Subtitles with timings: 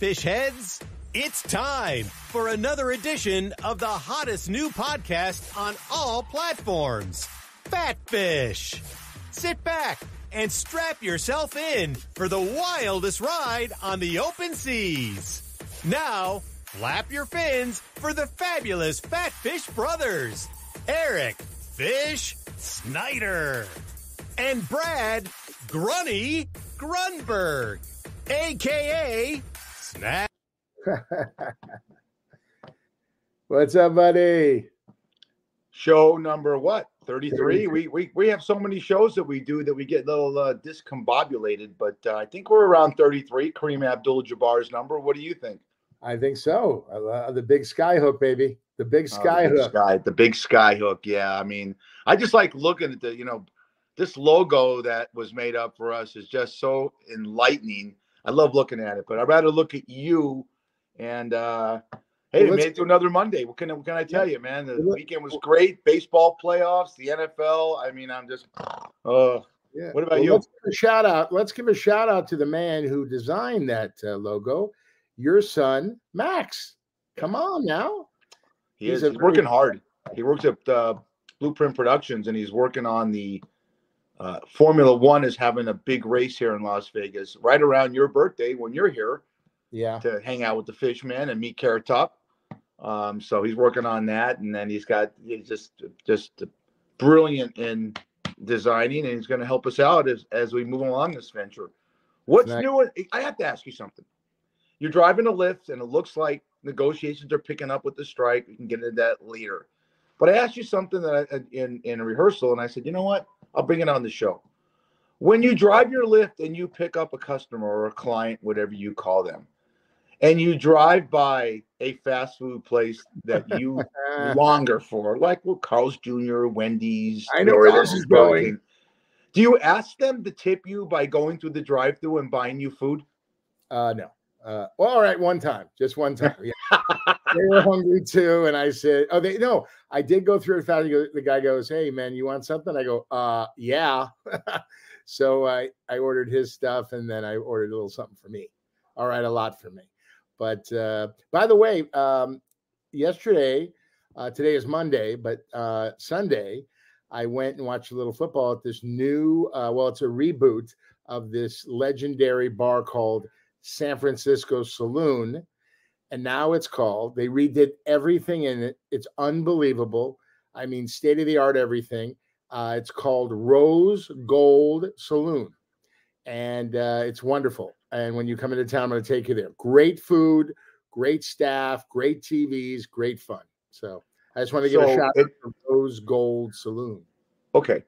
[0.00, 0.80] fish heads.
[1.12, 7.26] It's time for another edition of the hottest new podcast on all platforms,
[7.64, 8.82] Fat Fish.
[9.30, 10.00] Sit back
[10.32, 15.42] and strap yourself in for the wildest ride on the open seas.
[15.84, 20.48] Now, flap your fins for the fabulous Fat Fish brothers,
[20.88, 21.36] Eric
[21.74, 23.66] Fish Snyder
[24.38, 25.24] and Brad
[25.68, 27.80] Grunny Grunberg,
[28.30, 29.42] aka
[29.94, 30.30] Snap.
[33.48, 34.68] What's up, buddy?
[35.72, 39.72] show number what 33 we, we we have so many shows that we do that
[39.72, 44.70] we get a little uh, discombobulated but uh, i think we're around 33 kareem abdul-jabbar's
[44.72, 45.60] number what do you think
[46.02, 46.84] I think so.
[46.90, 48.58] Uh, the big sky hook, baby.
[48.78, 49.70] The big Oh, sky the big hook.
[49.70, 51.74] sky the big sky hook yeah i mean
[52.06, 53.46] i just like looking at the you know
[53.96, 58.80] this logo that was made up for us is just so enlightening i love looking
[58.80, 60.46] at it but i'd rather look at you
[60.98, 61.80] and uh
[62.32, 63.44] Hey, Well, made it to another Monday.
[63.44, 64.64] What can, what can I tell you, man?
[64.64, 65.82] The Well, weekend was great.
[65.82, 67.84] Baseball playoffs, the NFL.
[67.84, 68.46] I mean, I'm just,
[69.04, 69.40] uh,
[69.74, 69.90] Yeah.
[69.90, 70.32] What about Well, you?
[70.34, 71.32] Let's give a shout out.
[71.32, 74.70] Let's give a shout out to the man who designed that uh, logo,
[75.16, 76.76] your son, Max.
[77.16, 78.06] Come on now.
[78.76, 79.02] He He's is.
[79.02, 79.80] a He's working hard.
[80.14, 80.94] He works at uh,
[81.40, 83.42] Blueprint Productions, and he's working on the
[84.20, 85.24] uh, Formula One.
[85.24, 88.88] Is having a big race here in Las Vegas right around your birthday when you're
[88.90, 89.22] here
[89.72, 89.98] Yeah.
[90.00, 92.18] to hang out with the Fishman and meet Carrot Top.
[92.78, 96.42] Um, so he's working on that, and then he's got he's just just
[96.98, 97.94] brilliant in
[98.44, 101.70] designing, and he's going to help us out as as we move along this venture.
[102.26, 102.88] What's new?
[103.12, 104.04] I have to ask you something.
[104.78, 108.46] You're driving a Lyft, and it looks like negotiations are picking up with the strike.
[108.48, 109.66] We can get into that later.
[110.18, 112.92] But I asked you something that I, in in a rehearsal, and I said, you
[112.92, 113.26] know what?
[113.54, 114.42] I'll bring it on the show.
[115.18, 118.72] When you drive your Lyft and you pick up a customer or a client, whatever
[118.72, 119.46] you call them,
[120.22, 123.82] and you drive by a fast food place that you
[124.34, 127.26] longer for, like well, Carl's Jr., Wendy's.
[127.34, 128.60] I know where this is Burger going.
[129.32, 132.70] Do you ask them to tip you by going through the drive-through and buying you
[132.70, 133.02] food?
[133.70, 134.10] uh, no.
[134.44, 136.34] Uh, well, all right, one time, just one time.
[136.42, 136.52] Yeah.
[137.34, 140.66] they were hungry too, and I said, "Oh, they no." I did go through it
[140.66, 140.88] fast.
[140.88, 144.06] The guy goes, "Hey, man, you want something?" I go, "Uh, yeah."
[145.04, 148.48] so I I ordered his stuff, and then I ordered a little something for me.
[148.96, 149.82] All right, a lot for me.
[150.38, 152.40] But uh, by the way, um,
[152.92, 153.70] yesterday,
[154.16, 156.64] uh, today is Monday, but uh, Sunday,
[157.10, 159.50] I went and watched a little football at this new.
[159.52, 160.74] Uh, well, it's a reboot
[161.06, 163.26] of this legendary bar called
[163.62, 165.46] San Francisco Saloon.
[166.10, 168.78] And now it's called, they redid everything in it.
[168.90, 170.18] It's unbelievable.
[170.54, 172.16] I mean, state of the art everything.
[172.50, 175.52] Uh, it's called Rose Gold Saloon.
[176.26, 177.76] And uh, it's wonderful.
[177.92, 179.50] And when you come into town, I'm going to take you there.
[179.56, 180.52] Great food,
[180.90, 183.42] great staff, great TVs, great fun.
[183.70, 184.02] So
[184.34, 187.02] I just want to give a So shout it- out to Rose Gold Saloon.
[187.54, 187.82] Okay.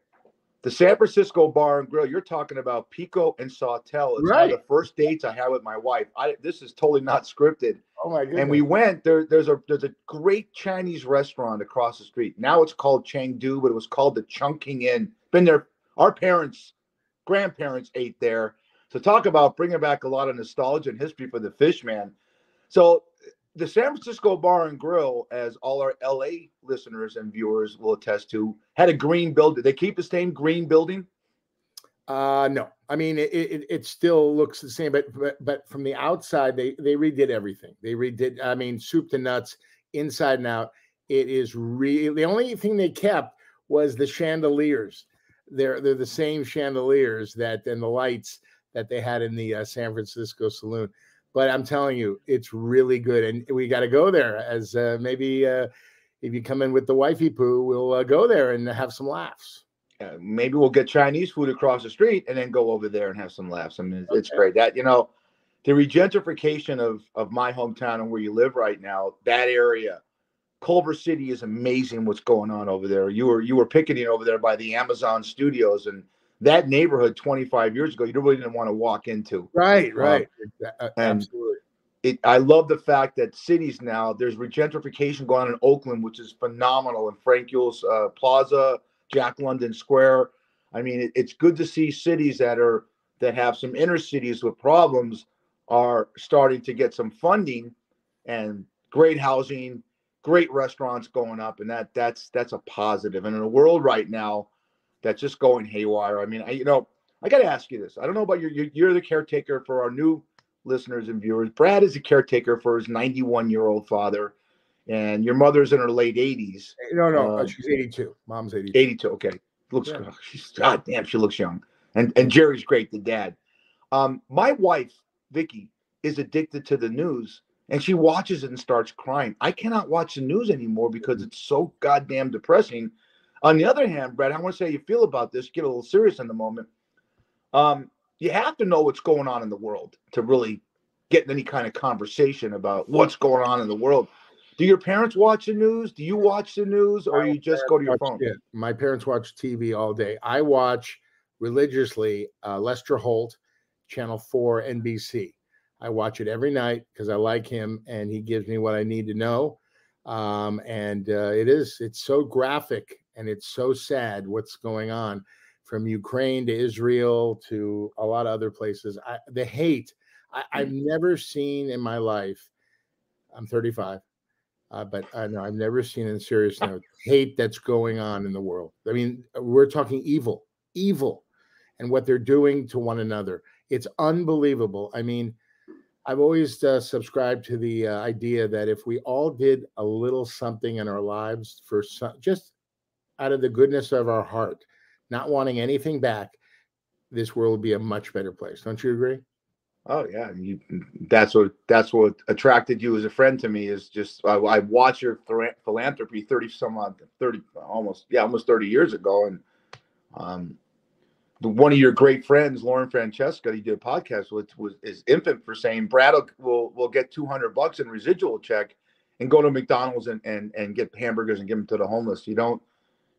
[0.62, 4.18] The San Francisco Bar and Grill, you're talking about Pico and Sawtelle.
[4.18, 6.06] It's one of the first dates I had with my wife.
[6.16, 7.78] I this is totally not scripted.
[8.02, 8.42] Oh my goodness.
[8.42, 9.26] And we went there.
[9.26, 12.38] There's a there's a great Chinese restaurant across the street.
[12.38, 15.10] Now it's called Chengdu, but it was called the Chunking Inn.
[15.32, 15.66] Been there.
[15.96, 16.74] Our parents,
[17.24, 18.54] grandparents ate there.
[18.88, 22.12] So talk about bringing back a lot of nostalgia and history for the fish man.
[22.68, 23.02] So
[23.54, 28.30] the San Francisco Bar and Grill, as all our LA listeners and viewers will attest
[28.30, 29.62] to, had a green building.
[29.62, 31.06] They keep the same green building.
[32.08, 32.68] Uh no.
[32.88, 36.56] I mean it, it it still looks the same, but but but from the outside
[36.56, 37.74] they they redid everything.
[37.82, 39.56] They redid I mean soup to nuts,
[39.92, 40.72] inside and out.
[41.08, 43.38] It is really the only thing they kept
[43.68, 45.04] was the chandeliers.
[45.48, 48.40] They're they're the same chandeliers that and the lights
[48.74, 50.90] that they had in the uh, San Francisco saloon.
[51.34, 54.36] But I'm telling you, it's really good, and we got to go there.
[54.36, 55.68] As uh, maybe uh,
[56.20, 59.08] if you come in with the wifey poo, we'll uh, go there and have some
[59.08, 59.64] laughs.
[60.00, 63.20] Uh, maybe we'll get Chinese food across the street and then go over there and
[63.20, 63.78] have some laughs.
[63.78, 64.54] I mean, it's, it's great.
[64.54, 65.10] That you know,
[65.64, 70.02] the regentrification of of my hometown and where you live right now, that area,
[70.60, 72.04] Culver City is amazing.
[72.04, 73.10] What's going on over there?
[73.10, 76.04] You were you were picketing over there by the Amazon studios and
[76.42, 79.48] that neighborhood 25 years ago, you really didn't want to walk into.
[79.54, 80.28] Right, Um, right.
[80.80, 81.56] And- Absolutely.
[82.02, 86.18] It, I love the fact that cities now there's regentrification going on in Oakland, which
[86.18, 88.80] is phenomenal, and Frank Yule's uh, Plaza,
[89.12, 90.30] Jack London Square.
[90.74, 92.86] I mean, it, it's good to see cities that are
[93.20, 95.26] that have some inner cities with problems
[95.68, 97.72] are starting to get some funding
[98.26, 99.80] and great housing,
[100.22, 103.26] great restaurants going up, and that that's that's a positive.
[103.26, 104.48] And in a world right now
[105.02, 106.20] that's just going haywire.
[106.20, 106.88] I mean, I you know
[107.22, 107.98] I got to ask you this.
[107.98, 110.22] I don't know about your you're, the caretaker for our new
[110.64, 114.34] listeners and viewers, Brad is a caretaker for his 91 year old father,
[114.88, 116.74] and your mother's in her late 80s.
[116.92, 118.14] No, no, Uh, she's 82.
[118.26, 118.78] Mom's 82.
[118.78, 119.08] 82.
[119.10, 119.40] Okay,
[119.70, 120.10] looks Yeah.
[120.22, 121.62] she's god damn, she looks young.
[121.94, 123.36] And and Jerry's great, the dad.
[123.92, 124.92] Um, my wife
[125.30, 125.68] Vicky
[126.02, 129.36] is addicted to the news, and she watches it and starts crying.
[129.40, 132.90] I cannot watch the news anymore because it's so goddamn depressing.
[133.42, 135.50] On the other hand, Brad, I want to say how you feel about this.
[135.50, 136.68] Get a little serious in the moment.
[137.52, 140.62] Um, you have to know what's going on in the world to really
[141.10, 144.08] get any kind of conversation about what's going on in the world.
[144.58, 145.92] Do your parents watch the news?
[145.92, 148.18] Do you watch the news, or you just go to your phone?
[148.20, 148.36] it.
[148.52, 150.16] My parents watch TV all day.
[150.22, 151.00] I watch
[151.40, 153.36] religiously uh, Lester Holt,
[153.88, 155.34] Channel 4, NBC.
[155.80, 158.84] I watch it every night because I like him and he gives me what I
[158.84, 159.58] need to know.
[160.06, 165.24] Um, and uh, it is, it's so graphic and it's so sad what's going on
[165.64, 168.98] from Ukraine to Israel to a lot of other places.
[169.06, 169.92] I, the hate,
[170.32, 172.50] I, I've never seen in my life.
[173.34, 174.00] I'm 35.
[174.70, 178.32] Uh, but uh, know I've never seen in serious note hate that's going on in
[178.32, 178.72] the world.
[178.88, 180.44] I mean, we're talking evil,
[180.74, 181.24] evil,
[181.78, 183.42] and what they're doing to one another.
[183.70, 184.90] It's unbelievable.
[184.94, 185.34] I mean,
[186.06, 190.24] I've always uh, subscribed to the uh, idea that if we all did a little
[190.24, 192.52] something in our lives for some, just
[193.22, 194.64] out of the goodness of our heart,
[195.08, 196.30] not wanting anything back,
[197.12, 198.62] this world would be a much better place.
[198.62, 199.20] Don't you agree?
[199.86, 200.60] Oh yeah, you,
[201.08, 204.58] that's what that's what attracted you as a friend to me is just I, I
[204.60, 205.18] watched your
[205.64, 209.40] philanthropy thirty some odd thirty almost yeah almost thirty years ago, and
[210.14, 210.56] um,
[211.40, 215.02] the, one of your great friends, Lauren Francesca, he did a podcast with was is
[215.08, 218.76] infant for saying Brad will will, will get two hundred bucks in residual check
[219.18, 222.28] and go to McDonald's and, and and get hamburgers and give them to the homeless.
[222.28, 222.62] You don't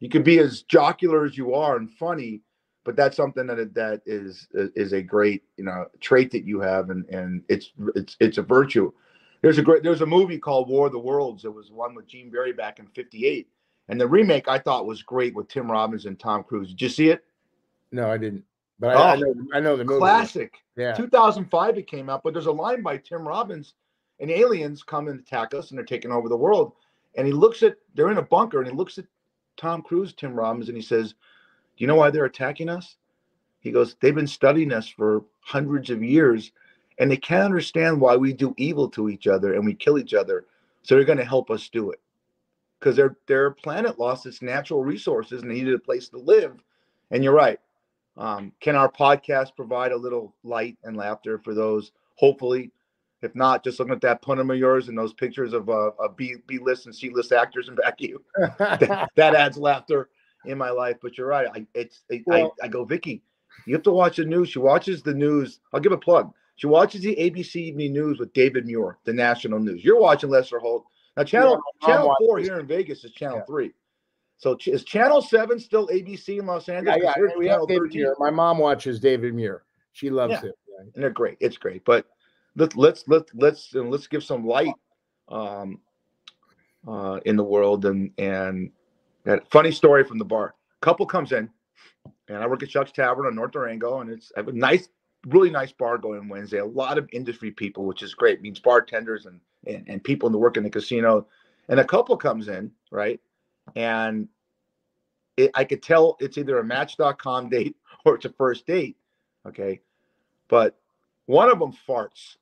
[0.03, 2.41] you could be as jocular as you are and funny,
[2.83, 6.89] but that's something that that is is a great you know trait that you have
[6.89, 8.91] and and it's it's it's a virtue
[9.41, 12.05] there's a great there's a movie called war of the worlds it was one with
[12.07, 13.47] gene barry back in 58
[13.88, 16.89] and the remake i thought was great with tim robbins and tom cruise did you
[16.89, 17.23] see it
[17.94, 18.44] No, I didn't.
[18.79, 20.00] But I, I Oh, know I know the movie.
[20.00, 20.91] classic Yeah.
[20.94, 23.75] 2005 it came out but there's a line by tim robbins
[24.19, 26.73] and aliens come and attack us and they're taking over the world
[27.15, 29.05] and he looks at they're in a bunker and he looks at
[29.57, 31.15] tom cruise tim robbins and he says
[31.77, 32.97] do you know why they're attacking us?
[33.59, 36.51] He goes they've been studying us for hundreds of years
[37.00, 40.13] and they can't understand why we do evil to each other and we kill each
[40.13, 40.45] other
[40.83, 42.00] so they're going to help us do it.
[42.79, 46.61] Because their their planet lost its natural resources and needed a place to live
[47.11, 47.59] and you're right.
[48.15, 51.91] Um, can our podcast provide a little light and laughter for those?
[52.15, 52.71] Hopefully
[53.23, 56.15] if not just looking at that punum of yours and those pictures of uh, of
[56.17, 58.23] b b list and c list actors in back of you
[58.59, 60.09] that, that adds laughter
[60.45, 60.97] in my life.
[61.01, 61.47] But you're right.
[61.53, 63.23] I it's I, Well- I, I go, Vicky,
[63.65, 64.49] you have to watch the news.
[64.49, 65.59] She watches the news.
[65.73, 66.33] I'll give a plug.
[66.55, 69.83] She watches the ABC Evening News with David Muir, the national news.
[69.83, 70.85] You're watching Lester Holt.
[71.17, 73.45] Now, channel mom channel four here in Vegas is channel Yeah.
[73.45, 73.71] three.
[74.37, 77.13] So ch- is channel seven still ABC in Los yeah, yeah.
[77.37, 78.01] We have David 13.
[78.01, 78.15] Muir.
[78.19, 79.63] My mom watches David Muir.
[79.93, 80.49] She loves Yeah.
[80.49, 80.55] it.
[80.77, 80.91] right?
[80.93, 81.37] and they're great.
[81.39, 82.05] It's great, but
[82.55, 84.73] let, let's let let's and let's give some light
[85.29, 85.79] um,
[86.88, 87.85] uh, in the world.
[87.85, 88.71] And and
[89.23, 90.55] that funny story from the bar.
[90.81, 91.50] Couple comes in,
[92.27, 94.89] and I work at Chuck's Tavern on North Durango, and it's a nice,
[95.27, 96.57] really nice bar going Wednesday.
[96.57, 98.41] A lot of industry people, which is great.
[98.41, 101.27] means bartenders and and, and people in the work in the casino.
[101.69, 103.22] And a couple comes in, right,
[103.75, 104.27] and
[105.38, 108.98] it, I could tell it's either a Match.com date or it's a first date.
[109.48, 109.79] Okay,
[110.50, 110.77] but
[111.25, 112.36] one of them farts.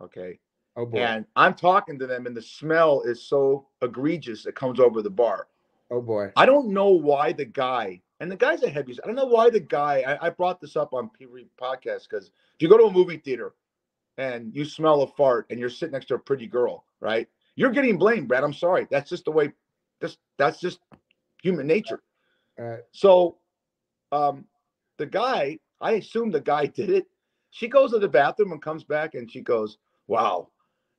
[0.00, 0.38] Okay.
[0.76, 0.98] Oh boy.
[0.98, 5.10] And I'm talking to them, and the smell is so egregious it comes over the
[5.10, 5.48] bar.
[5.90, 6.32] oh boy.
[6.36, 8.96] I don't know why the guy, and the guy's a heavy.
[9.02, 10.02] I don't know why the guy.
[10.06, 11.26] I, I brought this up on P
[11.60, 13.54] podcast because if you go to a movie theater
[14.18, 17.28] and you smell a fart and you're sitting next to a pretty girl, right?
[17.56, 18.44] You're getting blamed, Brad.
[18.44, 18.86] I'm sorry.
[18.90, 19.52] That's just the way.
[20.00, 20.80] This that's just
[21.42, 22.02] human nature.
[22.58, 23.38] Uh, So,
[24.10, 24.46] um,
[24.98, 27.06] the guy, I assume the guy did it.
[27.52, 29.76] She goes to the bathroom and comes back and she goes,
[30.08, 30.48] Wow.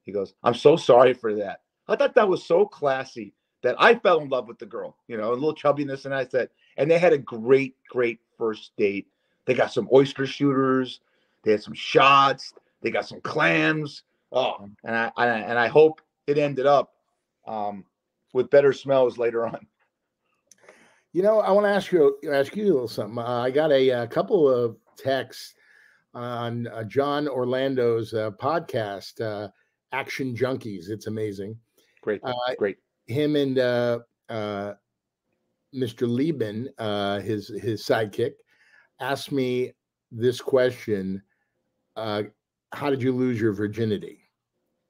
[0.03, 1.61] He goes, I'm so sorry for that.
[1.87, 3.33] I thought that was so classy
[3.63, 6.05] that I fell in love with the girl, you know, a little chubbiness.
[6.05, 9.07] And I said, and they had a great, great first date.
[9.45, 11.01] They got some oyster shooters,
[11.43, 14.03] they had some shots, they got some clams.
[14.31, 16.93] Oh, and I, I and I hope it ended up
[17.47, 17.83] um,
[18.33, 19.65] with better smells later on.
[21.13, 23.17] You know, I want to ask you ask you a little something.
[23.17, 25.55] Uh, I got a, uh couple of texts
[26.13, 29.49] on uh, John Orlando's uh, podcast, uh,
[29.91, 30.89] Action Junkies.
[30.89, 31.57] It's amazing.
[32.01, 32.77] Great, Uh, great.
[33.07, 34.73] Him and uh, uh,
[35.73, 36.07] Mr.
[36.07, 38.33] Lieben, uh, his his sidekick,
[38.99, 39.73] asked me
[40.11, 41.21] this question.
[41.95, 42.23] Uh,
[42.71, 44.19] how did you lose your virginity?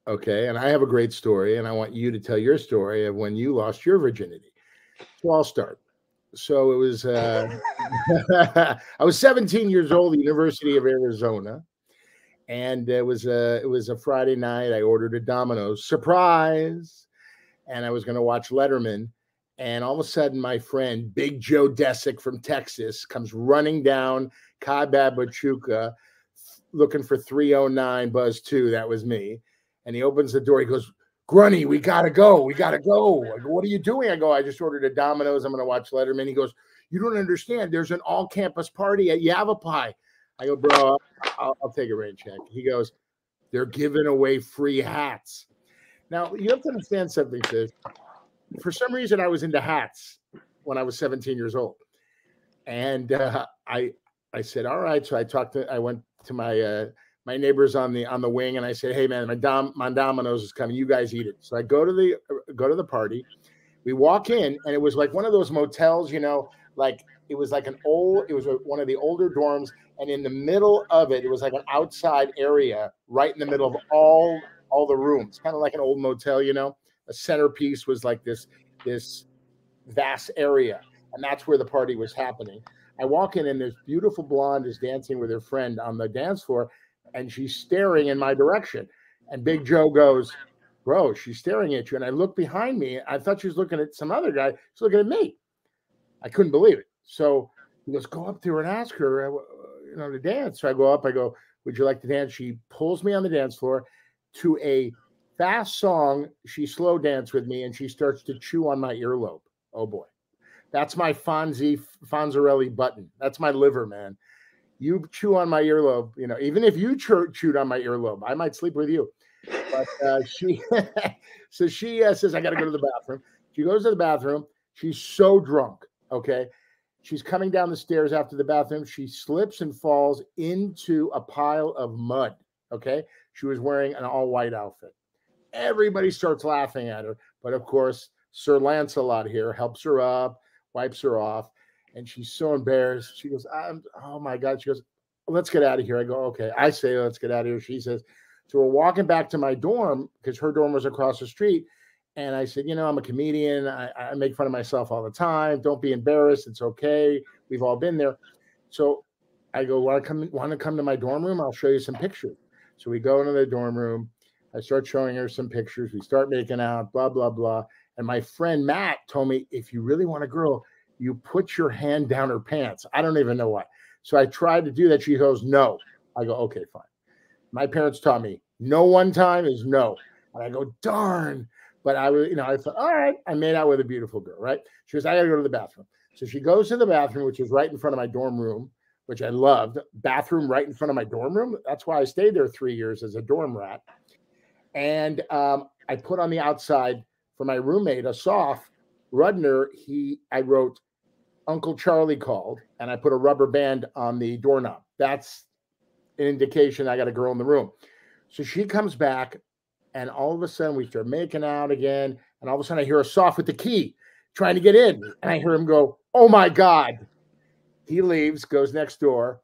[0.06, 0.48] Okay.
[0.48, 3.14] And I have a great story, and I want you to tell your story of
[3.14, 4.52] when you lost your virginity.
[5.20, 5.80] So I'll start.
[6.36, 7.58] So it was, uh,
[8.98, 11.62] I was 17 years old, University of Arizona.
[12.48, 14.72] And it was a it was a Friday night.
[14.72, 17.06] I ordered a Domino's surprise,
[17.66, 19.08] and I was going to watch Letterman.
[19.56, 24.30] And all of a sudden, my friend Big Joe Desick from Texas comes running down
[24.60, 25.94] Huachuca
[26.72, 28.70] looking for 309 Buzz 2.
[28.70, 29.40] That was me.
[29.86, 30.60] And he opens the door.
[30.60, 30.90] He goes,
[31.28, 32.42] Grunny, we gotta go.
[32.42, 33.24] We gotta go.
[33.24, 34.10] I go, what are you doing?
[34.10, 35.44] I go, I just ordered a Domino's.
[35.44, 36.26] I'm gonna watch Letterman.
[36.26, 36.52] He goes,
[36.90, 37.72] You don't understand.
[37.72, 39.94] There's an all-campus party at Yavapai.
[40.38, 40.98] I go, bro,
[41.38, 42.38] I'll, I'll take a rain check.
[42.50, 42.92] He goes,
[43.52, 45.46] They're giving away free hats.
[46.10, 47.70] Now you have to understand something, Fish.
[48.60, 50.18] For some reason, I was into hats
[50.64, 51.76] when I was 17 years old.
[52.66, 53.92] And uh, I
[54.34, 55.04] I said, All right.
[55.06, 56.86] So I talked to I went to my uh
[57.26, 59.90] my neighbors on the on the wing and I said, "Hey man, my dom my
[59.90, 60.76] Domino's is coming.
[60.76, 62.16] You guys eat it." So I go to the
[62.54, 63.24] go to the party.
[63.84, 67.34] We walk in and it was like one of those motels, you know, like it
[67.34, 70.86] was like an old it was one of the older dorms and in the middle
[70.90, 74.40] of it it was like an outside area right in the middle of all
[74.70, 76.76] all the rooms, kind of like an old motel, you know.
[77.08, 78.46] A centerpiece was like this
[78.84, 79.26] this
[79.88, 80.80] vast area
[81.12, 82.60] and that's where the party was happening.
[83.00, 86.42] I walk in and this beautiful blonde is dancing with her friend on the dance
[86.42, 86.70] floor
[87.14, 88.86] and she's staring in my direction.
[89.28, 90.32] And Big Joe goes,
[90.84, 91.96] Bro, she's staring at you.
[91.96, 93.00] And I look behind me.
[93.08, 94.50] I thought she was looking at some other guy.
[94.50, 95.36] She's looking at me.
[96.22, 96.88] I couldn't believe it.
[97.04, 97.50] So
[97.86, 99.40] he goes, Go up to her and ask her, uh,
[99.88, 100.60] you know, to dance.
[100.60, 101.06] So I go up.
[101.06, 102.32] I go, Would you like to dance?
[102.32, 103.84] She pulls me on the dance floor
[104.34, 104.92] to a
[105.38, 106.28] fast song.
[106.44, 109.40] She slow dance with me and she starts to chew on my earlobe.
[109.72, 110.04] Oh boy.
[110.70, 113.08] That's my Fonzie Fonzarelli button.
[113.20, 114.16] That's my liver, man
[114.78, 118.22] you chew on my earlobe, you know, even if you ch- chewed on my earlobe,
[118.26, 119.10] I might sleep with you.
[119.70, 120.60] But uh, she,
[121.50, 123.22] so she uh, says, I got to go to the bathroom.
[123.52, 124.46] She goes to the bathroom.
[124.74, 125.84] She's so drunk.
[126.10, 126.46] Okay.
[127.02, 128.84] She's coming down the stairs after the bathroom.
[128.84, 132.34] She slips and falls into a pile of mud.
[132.72, 133.04] Okay.
[133.34, 134.94] She was wearing an all white outfit.
[135.52, 137.16] Everybody starts laughing at her.
[137.42, 140.40] But of course, Sir Lancelot here helps her up,
[140.72, 141.50] wipes her off
[141.94, 143.18] and she's so embarrassed.
[143.18, 144.60] She goes, I'm, oh my God.
[144.60, 144.82] She goes,
[145.28, 145.98] let's get out of here.
[145.98, 146.50] I go, okay.
[146.56, 147.60] I say, let's get out of here.
[147.60, 148.02] She says,
[148.46, 151.64] so we're walking back to my dorm because her dorm was across the street.
[152.16, 153.66] And I said, you know, I'm a comedian.
[153.66, 155.60] I, I make fun of myself all the time.
[155.60, 156.46] Don't be embarrassed.
[156.46, 157.20] It's okay.
[157.48, 158.18] We've all been there.
[158.70, 159.04] So
[159.52, 161.40] I go, want to come, want to come to my dorm room?
[161.40, 162.36] I'll show you some pictures.
[162.76, 164.10] So we go into the dorm room.
[164.54, 165.92] I start showing her some pictures.
[165.92, 167.64] We start making out, blah, blah, blah.
[167.98, 170.64] And my friend Matt told me, if you really want a girl,
[170.98, 172.86] you put your hand down her pants.
[172.92, 173.64] I don't even know why.
[174.02, 175.02] So I tried to do that.
[175.02, 175.78] She goes, no.
[176.16, 176.82] I go, okay, fine.
[177.52, 179.96] My parents taught me no one time is no.
[180.34, 181.48] And I go, darn.
[181.82, 184.20] But I was, you know, I thought, all right, I made out with a beautiful
[184.20, 184.60] girl, right?
[184.86, 185.86] She goes, I gotta go to the bathroom.
[186.14, 188.70] So she goes to the bathroom, which is right in front of my dorm room,
[189.06, 189.78] which I loved.
[189.94, 191.56] Bathroom right in front of my dorm room.
[191.66, 193.82] That's why I stayed there three years as a dorm rat.
[194.74, 197.04] And um, I put on the outside
[197.36, 198.70] for my roommate a soft
[199.12, 199.66] Rudner.
[199.74, 200.80] He, I wrote
[201.46, 204.82] Uncle Charlie called and I put a rubber band on the doorknob.
[204.98, 205.44] That's
[206.18, 207.70] an indication I got a girl in the room.
[208.28, 209.36] So she comes back
[209.94, 212.18] and all of a sudden we start making out again.
[212.40, 213.94] And all of a sudden I hear a soft with the key
[214.34, 215.02] trying to get in.
[215.22, 217.06] And I hear him go, Oh my God.
[217.86, 219.40] He leaves, goes next door.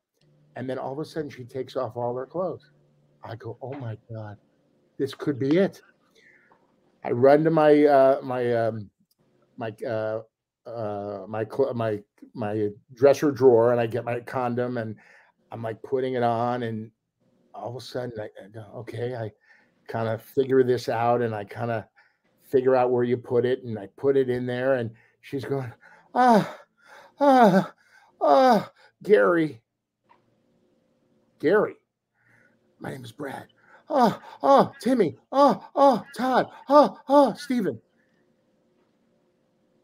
[0.57, 2.71] And then all of a sudden she takes off all her clothes.
[3.23, 4.37] I go, Oh my God,
[4.99, 5.83] this could be it.
[7.05, 8.91] I run to my uh my um
[9.57, 10.23] my uh
[10.67, 12.01] uh, my my
[12.35, 14.97] my dresser drawer and I get my condom and
[15.51, 16.91] I'm like putting it on and
[17.55, 19.31] all of a sudden I, I go, okay, I
[19.89, 21.85] kind of figure this out and I kind of
[22.49, 24.91] figure out where you put it and I put it in there and
[25.23, 25.73] she's going,
[26.15, 26.57] ah,
[27.19, 27.73] ah,
[28.21, 28.71] ah,
[29.03, 29.61] Gary,
[31.41, 31.77] Gary,
[32.79, 33.47] my name is Brad.
[33.93, 35.17] Oh, oh, Timmy.
[35.33, 36.47] Oh, oh, Todd.
[36.69, 37.81] Oh, oh, Stephen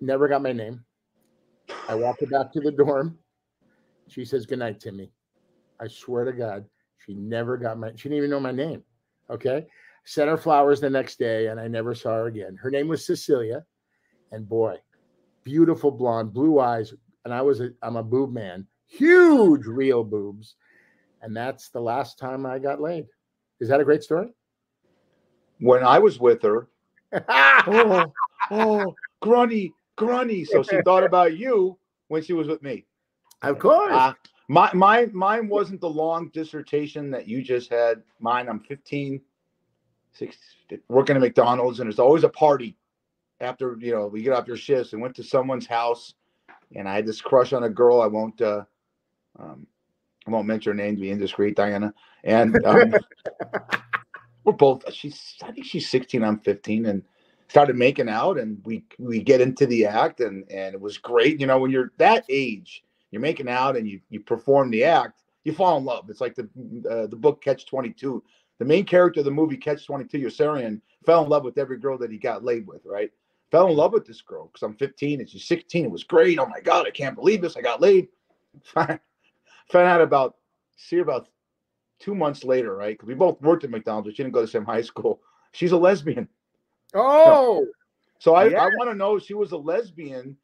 [0.00, 0.84] never got my name.
[1.88, 3.18] I walk her back to the dorm.
[4.08, 5.10] She says, Good night, Timmy.
[5.80, 6.64] I swear to God,
[7.04, 8.82] she never got my, she didn't even know my name.
[9.30, 9.66] Okay.
[10.04, 12.56] Sent her flowers the next day and I never saw her again.
[12.56, 13.64] Her name was Cecilia.
[14.32, 14.76] And boy,
[15.44, 16.94] beautiful blonde, blue eyes.
[17.24, 20.56] And I was a, I'm a boob man, huge real boobs.
[21.22, 23.06] And that's the last time I got laid.
[23.60, 24.28] Is that a great story?
[25.58, 26.68] When I was with her,
[27.28, 28.12] oh,
[28.50, 30.46] oh, Grunny, Grunny.
[30.46, 32.84] So she thought about you when she was with me.
[33.42, 33.92] Of course.
[33.92, 34.12] Uh,
[34.48, 38.02] My, my, mine wasn't the long dissertation that you just had.
[38.20, 39.20] Mine, I'm 15,
[40.12, 42.76] 16, working at McDonald's, and there's always a party
[43.40, 46.14] after you know we get off your shifts and went to someone's house,
[46.74, 48.00] and I had this crush on a girl.
[48.00, 48.64] I won't, uh,
[49.38, 49.66] um,
[50.26, 51.92] I won't mention her name to be indiscreet, Diana.
[52.24, 52.94] And um,
[54.44, 54.90] we're both.
[54.92, 56.22] She's, I think she's 16.
[56.22, 57.02] I'm 15, and
[57.48, 61.40] started making out, and we we get into the act, and and it was great.
[61.40, 65.22] You know, when you're that age you're making out and you you perform the act,
[65.44, 66.10] you fall in love.
[66.10, 66.48] It's like the
[66.90, 68.22] uh, the book Catch Twenty Two.
[68.58, 71.78] The main character of the movie Catch Twenty Two, Yossarian, fell in love with every
[71.78, 72.82] girl that he got laid with.
[72.84, 73.10] Right?
[73.50, 75.84] Fell in love with this girl because I'm 15 and she's 16.
[75.84, 76.38] It was great.
[76.40, 77.56] Oh my god, I can't believe this.
[77.56, 78.08] I got laid.
[78.74, 78.98] Found
[79.74, 80.36] out about
[80.76, 81.28] see about
[82.00, 82.94] two months later, right?
[82.94, 84.08] Because we both worked at McDonald's.
[84.08, 85.20] But she didn't go to the same high school.
[85.52, 86.28] She's a lesbian.
[86.96, 87.66] Oh,
[88.18, 88.62] so I, yeah.
[88.62, 90.36] I want to know if she was a lesbian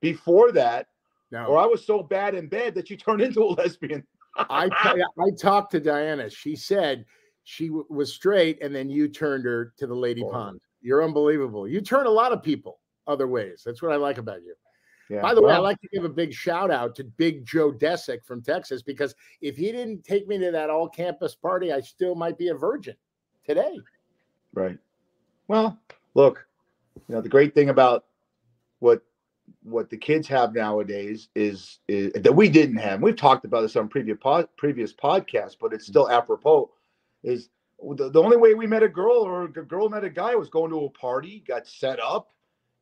[0.00, 0.86] before that
[1.30, 1.46] no.
[1.46, 4.06] Or I was so bad in bed that you turned into a lesbian.
[4.36, 4.68] I
[5.18, 6.30] I talked to Diana.
[6.30, 7.04] She said
[7.44, 10.30] she was straight, and then you turned her to the lady oh.
[10.30, 10.60] pond.
[10.80, 11.66] You're unbelievable.
[11.66, 13.62] You turn a lot of people other ways.
[13.64, 14.54] That's what I like about you.
[15.08, 15.22] Yeah.
[15.22, 17.72] By the well, way, I like to give a big shout out to Big Joe
[17.72, 21.80] Desick from Texas because if he didn't take me to that all campus party, I
[21.80, 22.96] still might be a virgin
[23.44, 23.78] today.
[24.52, 24.78] Right.
[25.48, 25.78] Well,
[26.14, 26.46] look,
[27.08, 28.04] you know, the great thing about
[28.80, 29.02] what
[29.62, 33.02] what the kids have nowadays is, is that we didn't have.
[33.02, 35.92] We've talked about this on previous pod, previous podcasts, but it's mm-hmm.
[35.92, 36.70] still apropos.
[37.22, 37.48] Is
[37.80, 40.48] the, the only way we met a girl or a girl met a guy was
[40.48, 42.30] going to a party, got set up,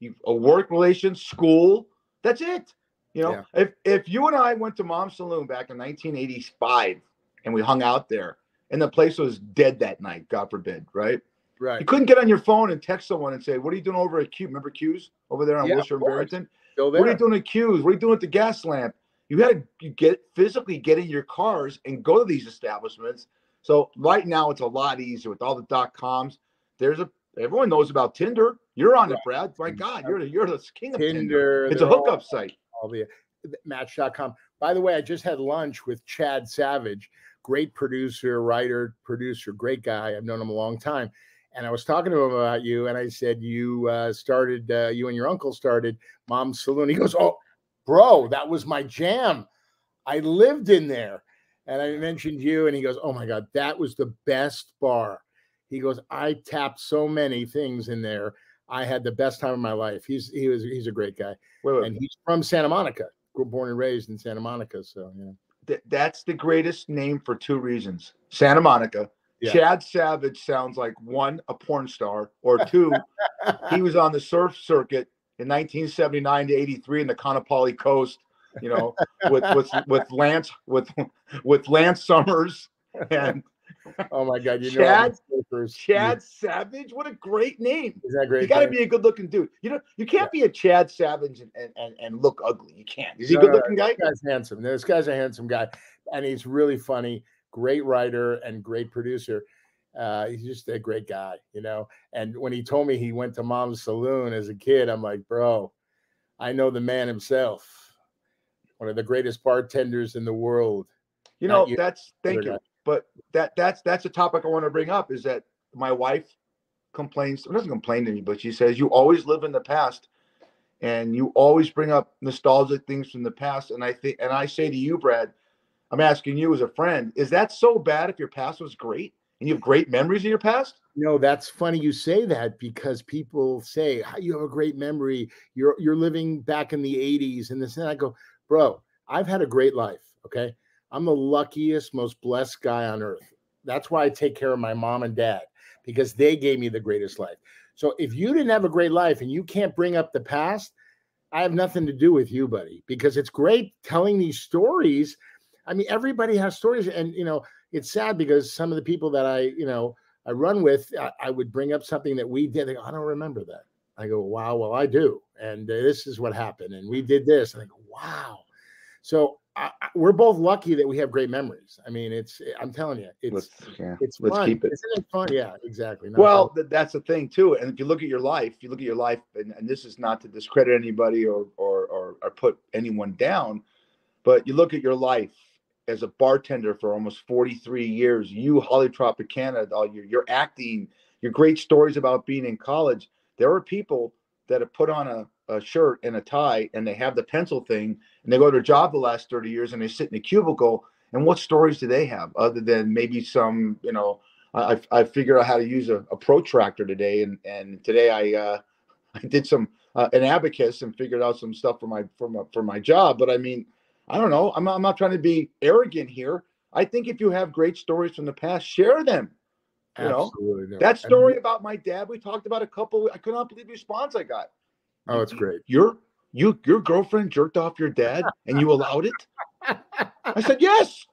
[0.01, 1.87] you a work relation, school.
[2.23, 2.73] That's it.
[3.15, 3.43] You know, yeah.
[3.55, 7.01] if if you and I went to Mom's Saloon back in 1985
[7.45, 8.39] and we hung out there,
[8.71, 11.21] and the place was dead that night, God forbid, right?
[11.65, 11.81] Right.
[11.81, 13.97] You couldn't get on your phone and text someone and say, "What are you doing
[13.97, 14.49] over at Q?
[14.49, 16.49] Remember Q's over there on yeah, Wilshire and Barrington?
[16.77, 17.83] What are you doing at Q's?
[17.83, 18.95] What are you doing at the gas lamp?"
[19.31, 23.29] You had to get physically get in your cars and go to these establishments.
[23.63, 26.39] So right now it's a lot easier with all the dot coms.
[26.79, 27.09] There's a
[27.41, 28.59] everyone knows about Tinder.
[28.75, 29.55] You're on it, Brad.
[29.59, 31.19] My God, you're the you're the king of Tinder.
[31.19, 31.67] Tinder.
[31.67, 32.53] It's a hookup all, site.
[32.83, 33.07] All the
[33.65, 34.35] Match.com.
[34.61, 37.11] By the way, I just had lunch with Chad Savage,
[37.43, 40.15] great producer, writer, producer, great guy.
[40.15, 41.11] I've known him a long time
[41.55, 44.89] and I was talking to him about you, and I said you uh, started, uh,
[44.89, 45.97] you and your uncle started
[46.29, 46.89] Mom's Saloon.
[46.89, 47.39] He goes, "Oh,
[47.87, 49.47] bro, that was my jam.
[50.07, 51.23] I lived in there."
[51.67, 55.21] And I mentioned you, and he goes, "Oh my god, that was the best bar."
[55.71, 58.35] He goes, "I tapped so many things in there.
[58.69, 61.35] I had the best time of my life." He's he was he's a great guy,
[61.63, 61.87] wait, wait.
[61.87, 64.83] and he's from Santa Monica, born and raised in Santa Monica.
[64.83, 65.37] So you know.
[65.67, 69.09] Th- that's the greatest name for two reasons: Santa Monica
[69.41, 69.53] yeah.
[69.53, 72.93] Chad Savage sounds like one, a porn star, or two,
[73.71, 78.19] he was on the surf circuit in 1979 to 83 in the Kaanapali Coast,
[78.63, 78.95] you know,
[79.31, 80.89] with with with Lance with
[81.43, 82.69] with Lance Summers
[83.11, 83.43] and
[84.11, 88.01] oh my god, you Chad, know Chad Savage, what a great name!
[88.05, 88.43] Is that great?
[88.43, 89.49] You got to be a good-looking dude.
[89.63, 90.41] You know, you can't yeah.
[90.41, 92.75] be a Chad Savage and, and and look ugly.
[92.77, 93.19] You can't.
[93.21, 93.89] Is he a good-looking guy?
[93.89, 94.63] This guy's handsome.
[94.63, 95.69] This guy's a handsome guy,
[96.13, 99.45] and he's really funny great writer and great producer.
[99.97, 101.87] Uh, he's just a great guy, you know.
[102.13, 105.21] And when he told me he went to Mom's Saloon as a kid, I'm like,
[105.29, 105.71] bro,
[106.41, 107.93] I know the man himself,
[108.79, 110.89] one of the greatest bartenders in the world.
[111.39, 112.51] You know, you, that's thank you.
[112.51, 112.59] Guy.
[112.85, 116.37] But that that's that's a topic I want to bring up is that my wife
[116.93, 120.09] complains, doesn't complain to me, but she says you always live in the past
[120.81, 123.71] and you always bring up nostalgic things from the past.
[123.71, 125.33] And I think and I say to you, Brad,
[125.95, 129.15] I'm asking you as a friend, is that so bad if your past was great
[129.39, 130.81] and you have great memories of your past?
[130.97, 135.31] No, that's funny you say that because people say you have a great memory.
[135.55, 138.13] You're you're living back in the 80s and this and I go,
[138.49, 140.03] bro, I've had a great life.
[140.27, 140.57] Okay.
[140.91, 143.33] I'm the luckiest, most blessed guy on earth.
[143.65, 145.43] That's why I take care of my mom and dad
[145.85, 147.39] because they gave me the greatest life.
[147.77, 150.73] So if you didn't have a great life and you can't bring up the past,
[151.31, 155.17] I have nothing to do with you, buddy, because it's great telling these stories
[155.67, 159.11] I mean, everybody has stories, and you know, it's sad because some of the people
[159.11, 159.97] that I, you know,
[160.27, 162.69] I run with, I, I would bring up something that we did.
[162.69, 163.65] They go, I don't remember that.
[163.97, 167.27] I go, wow, well, I do, and uh, this is what happened, and we did
[167.27, 168.41] this, and I go, wow.
[169.03, 171.79] So I, we're both lucky that we have great memories.
[171.87, 174.49] I mean, it's I'm telling you, it's let's, yeah, it's let's fun.
[174.49, 174.73] keep it.
[174.73, 175.33] Isn't it fun?
[175.33, 176.11] Yeah, exactly.
[176.11, 177.55] Not well, th- that's the thing too.
[177.55, 179.85] And if you look at your life, you look at your life, and, and this
[179.85, 183.63] is not to discredit anybody or, or or or put anyone down,
[184.25, 185.37] but you look at your life
[185.89, 190.89] as a bartender for almost 43 years, you, Holly Tropicana, all your, your acting,
[191.21, 194.15] your great stories about being in college, there are people
[194.49, 197.61] that have put on a a shirt and a tie and they have the pencil
[197.65, 200.17] thing and they go to a job the last 30 years and they sit in
[200.17, 204.21] a cubicle and what stories do they have other than maybe some you know
[204.55, 208.39] i i figured out how to use a, a protractor today and and today i
[208.39, 208.59] uh
[209.15, 212.41] i did some uh, an abacus and figured out some stuff for my for my
[212.53, 213.17] for my job.
[213.17, 213.65] But i mean
[214.09, 217.21] i don't know i'm not, I'm not trying to be arrogant here i think if
[217.21, 219.31] you have great stories from the past share them
[219.99, 220.67] you know Absolutely.
[220.69, 220.79] no.
[220.79, 223.73] that story about my dad we talked about a couple i could not believe the
[223.73, 224.51] response i got
[225.07, 225.61] Oh, it's great.
[225.67, 225.99] your
[226.33, 229.27] you your girlfriend jerked off your dad and you allowed it
[230.25, 231.07] i said yes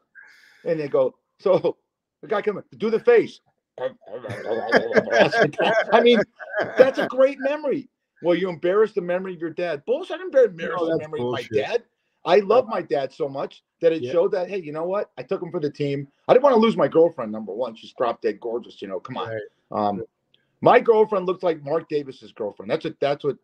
[0.64, 1.78] and they go so
[2.22, 3.40] the guy come do the face
[5.94, 6.20] i mean
[6.78, 7.90] that's a great memory
[8.22, 11.20] well you embarrassed the memory of your dad bullshit i didn't embarrass No, the memory
[11.20, 11.52] bullshit.
[11.52, 11.84] of my dad
[12.26, 14.12] i love my dad so much that it Yeah.
[14.12, 16.56] showed that hey you know what i took him for the team i didn't want
[16.56, 19.42] to lose my girlfriend number one she's drop dead gorgeous you know come on Right.
[19.72, 20.04] um,
[20.62, 22.70] my girlfriend looks like Mark Davis's girlfriend.
[22.70, 23.36] That's what that's what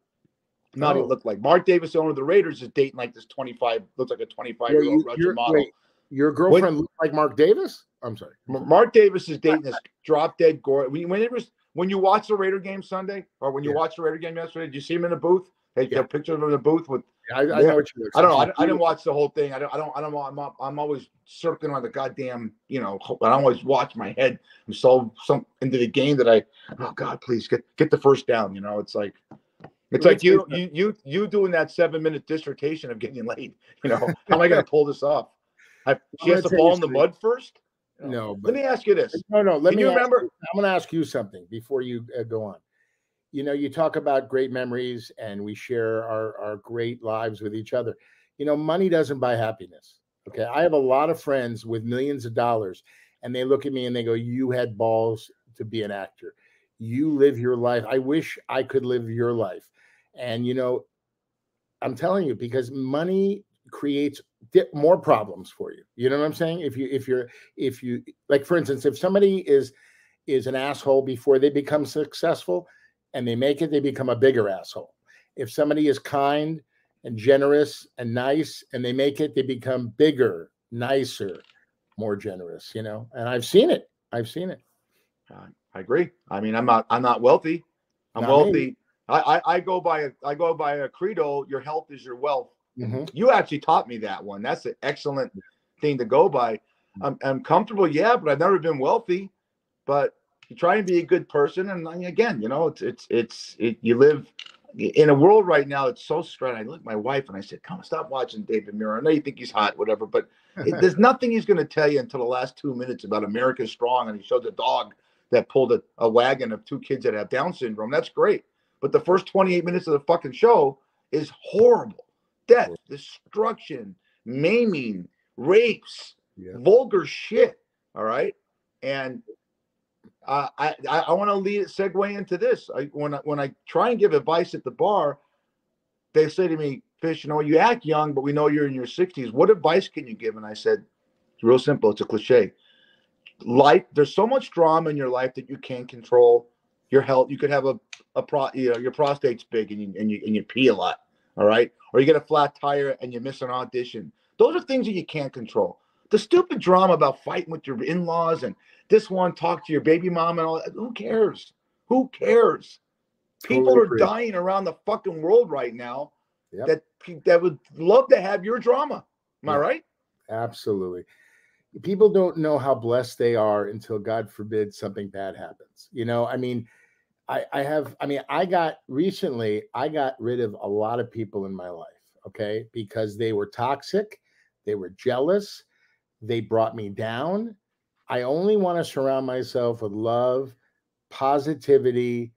[0.76, 1.08] Nadia Oh.
[1.08, 1.40] looked like.
[1.40, 4.70] Mark Davis, owner of the Raiders, is dating like this 25, looks like a 25
[4.70, 5.56] year old Russian your- model.
[5.56, 5.72] wait,
[6.12, 7.86] your girlfriend looked like Mark Davis?
[8.04, 8.36] I'm sorry.
[8.48, 10.92] Mark Davis is dating this drop dead gorgeous.
[10.92, 13.78] When, when it was when you watch the Raider game Sunday, or when you Yeah.
[13.78, 15.50] watched the Raider game yesterday, did you see him in the booth?
[15.74, 15.98] They Yeah.
[16.00, 17.02] have pictures of him in the booth with
[17.34, 18.38] I, I know what you look I don't know.
[18.38, 18.64] I.
[18.64, 19.54] I didn't watch the whole thing.
[19.54, 19.74] I don't.
[19.74, 19.92] I don't.
[19.96, 20.12] I don't.
[20.12, 20.20] know.
[20.22, 20.40] I'm.
[20.40, 22.54] up- I'm always circling on the goddamn.
[22.70, 22.98] You know.
[23.22, 24.40] I don't always watch my head.
[24.68, 26.44] I'm so some into the game that I.
[26.80, 28.56] Oh God, please get get the first down.
[28.56, 28.80] You know.
[28.80, 29.16] It's like.
[29.92, 33.56] It's like you you you you doing that seven minute dissertation of getting late.
[33.84, 33.98] You know.
[33.98, 35.30] How am I going to pull this off?
[35.86, 37.60] I, she has to gonna fall in the mud first.
[38.04, 39.24] No, Let but me ask you this.
[39.30, 39.58] no, no.
[39.58, 40.20] Let Can me you ask remember?
[40.24, 42.58] you- I'm going to ask you something before you uh, go on.
[43.32, 47.54] You know, you talk about great memories, and we share our our great lives with
[47.54, 47.96] each other.
[48.38, 50.00] You know, money doesn't buy happiness.
[50.28, 52.84] Okay, I have a lot of friends with millions of dollars,
[53.24, 56.34] and they look at me and they go, "You had balls to be an actor.
[56.80, 57.84] You live your life.
[57.88, 59.70] I wish I could live your life."
[60.16, 60.86] And you know,
[61.82, 64.22] I'm telling you because money creates
[64.74, 65.84] more problems for you.
[65.96, 66.62] You know what I'm saying?
[66.62, 69.74] If you if you're if you like for instance, if somebody is
[70.26, 72.68] is an asshole before they become successful
[73.18, 74.94] and they make it, they become a bigger asshole.
[75.36, 76.62] If somebody is kind
[77.04, 81.42] and generous and nice and they make it, they become bigger, nicer,
[81.98, 83.10] more generous, you know.
[83.14, 83.90] And I've seen it.
[84.12, 84.62] I've seen it.
[85.34, 86.12] Uh, I agree.
[86.30, 86.86] I mean, I'm not.
[86.92, 87.66] I'm not wealthy.
[88.14, 88.78] I'm Not wealthy.
[89.10, 91.46] I, I I go by a I go by a credo.
[91.50, 92.50] Your health is your wealth.
[92.78, 93.10] Mhm.
[93.14, 94.44] You actually taught me that one.
[94.44, 95.32] That's an excellent
[95.82, 96.60] thing to go by.
[97.02, 99.32] I'm, I'm comfortable, yeah, but I've never been wealthy.
[99.86, 100.16] But
[100.50, 103.78] you try and be a good person, and again, you know, it's it's it's it,
[103.82, 104.32] you live
[104.78, 105.88] in a world right now.
[105.88, 106.58] It's so stressed.
[106.58, 108.98] I look at my wife and I said, "Come on, stop watching David Muir.
[108.98, 110.30] I know you think he's hot, whatever, but
[110.66, 113.72] it, there's nothing he's going to tell you until the last two minutes about America's
[113.72, 114.94] strong." And he showed the dog
[115.32, 117.92] that pulled a, a wagon of two kids that have Down syndrome.
[117.92, 118.46] That's great,
[118.82, 120.80] but the first 28 minutes of the fucking show
[121.12, 122.06] is horrible
[122.48, 126.54] death, destruction, maiming, rapes, Yeah.
[126.56, 127.60] vulgar shit.
[127.96, 128.36] All right.
[128.82, 129.22] And
[130.28, 132.70] I, I, I want to lead segue into this.
[132.76, 135.20] I, when, I, when I try and give advice at the bar,
[136.14, 138.74] they say to me, Fish, you know, you act young, but we know you're in
[138.74, 139.32] your 60s.
[139.32, 140.36] What advice can you give?
[140.36, 140.84] And I said,
[141.36, 141.92] it's real simple.
[141.92, 142.54] It's a cliche.
[143.42, 146.50] Life, there's so much drama in your life that you can't control
[146.90, 147.30] your health.
[147.30, 147.80] You could have a,
[148.16, 150.74] a pro, you know, your prostate's big and you, and you, and you pee a
[150.74, 151.02] lot.
[151.38, 151.72] All right.
[151.94, 154.12] Or you get a flat tire and you miss an audition.
[154.40, 155.80] Those are things that you can't control.
[156.10, 158.56] The stupid drama about fighting with your in laws and
[158.90, 160.74] this one talk to your baby mom and all that.
[160.74, 161.54] Who cares?
[161.88, 162.80] Who cares?
[163.44, 164.00] People Totally are agree.
[164.00, 166.12] dying around the fucking world right now
[166.52, 166.68] Yep.
[166.68, 169.06] that that would love to have your drama.
[169.44, 169.84] Am I right?
[170.30, 171.04] Absolutely.
[171.84, 175.90] People don't know how blessed they are until God forbid something bad happens.
[175.92, 176.68] You know, I mean,
[177.28, 181.12] I, I have, I mean, I got recently, I got rid of a lot of
[181.12, 181.88] people in my life,
[182.26, 184.20] okay, because they were toxic,
[184.66, 185.64] they were jealous,
[186.22, 187.56] they brought me down.
[188.10, 190.54] I only want to surround myself with love,
[191.10, 192.34] positivity,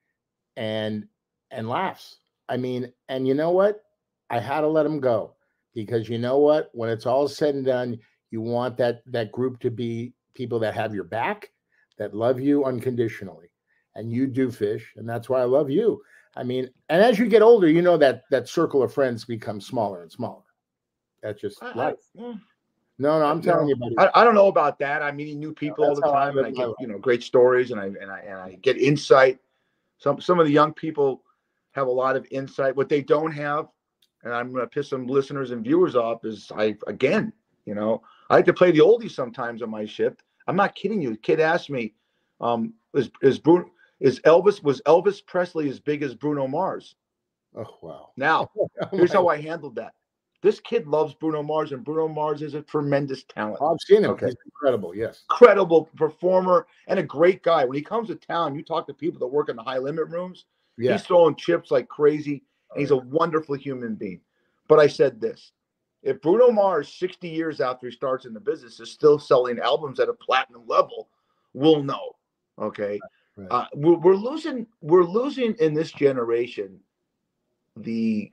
[0.56, 1.06] and
[1.50, 2.18] and laughs.
[2.48, 3.84] I mean, and you know what?
[4.30, 5.34] I had to let them go
[5.74, 6.70] because you know what?
[6.72, 7.98] When it's all said and done,
[8.30, 11.50] you want that that group to be people that have your back,
[11.98, 13.50] that love you unconditionally,
[13.94, 16.02] and you do fish, and that's why I love you.
[16.36, 19.66] I mean, and as you get older, you know that that circle of friends becomes
[19.66, 20.42] smaller and smaller.
[21.22, 21.96] That's just I, I, life.
[23.00, 23.94] No, no, I'm telling you, buddy.
[23.96, 25.00] I, I don't know about that.
[25.00, 27.80] I'm meeting new people all the time, and I get you know great stories, and
[27.80, 29.38] I and I and I get insight.
[29.96, 31.22] Some some of the young people
[31.70, 32.76] have a lot of insight.
[32.76, 33.68] What they don't have,
[34.22, 37.32] and I'm going to piss some listeners and viewers off, is I again,
[37.64, 40.22] you know, I like to play the oldies sometimes on my shift.
[40.46, 41.12] I'm not kidding you.
[41.12, 41.94] The kid asked me,
[42.38, 46.96] um, is is Bruno is Elvis was Elvis Presley as big as Bruno Mars?
[47.56, 48.10] Oh wow.
[48.18, 48.50] Now,
[48.82, 49.94] Oh, here's how I handled that.
[50.42, 53.58] This kid loves Bruno Mars, and Bruno Mars is a tremendous talent.
[53.62, 54.12] I've seen him.
[54.12, 54.26] Okay.
[54.26, 54.94] He's incredible.
[54.94, 55.24] Yes.
[55.30, 57.64] Incredible performer and a great guy.
[57.64, 60.08] When he comes to town, you talk to people that work in the high limit
[60.08, 60.46] rooms.
[60.78, 60.92] Yeah.
[60.92, 62.42] He's throwing chips like crazy.
[62.72, 64.20] And he's a wonderful human being.
[64.66, 65.52] But I said this
[66.02, 70.00] if Bruno Mars, 60 years after he starts in the business, is still selling albums
[70.00, 71.08] at a platinum level,
[71.52, 72.16] we'll know.
[72.58, 72.98] Okay.
[73.36, 73.48] Right.
[73.50, 76.80] Uh, we're, we're losing, we're losing in this generation
[77.76, 78.32] the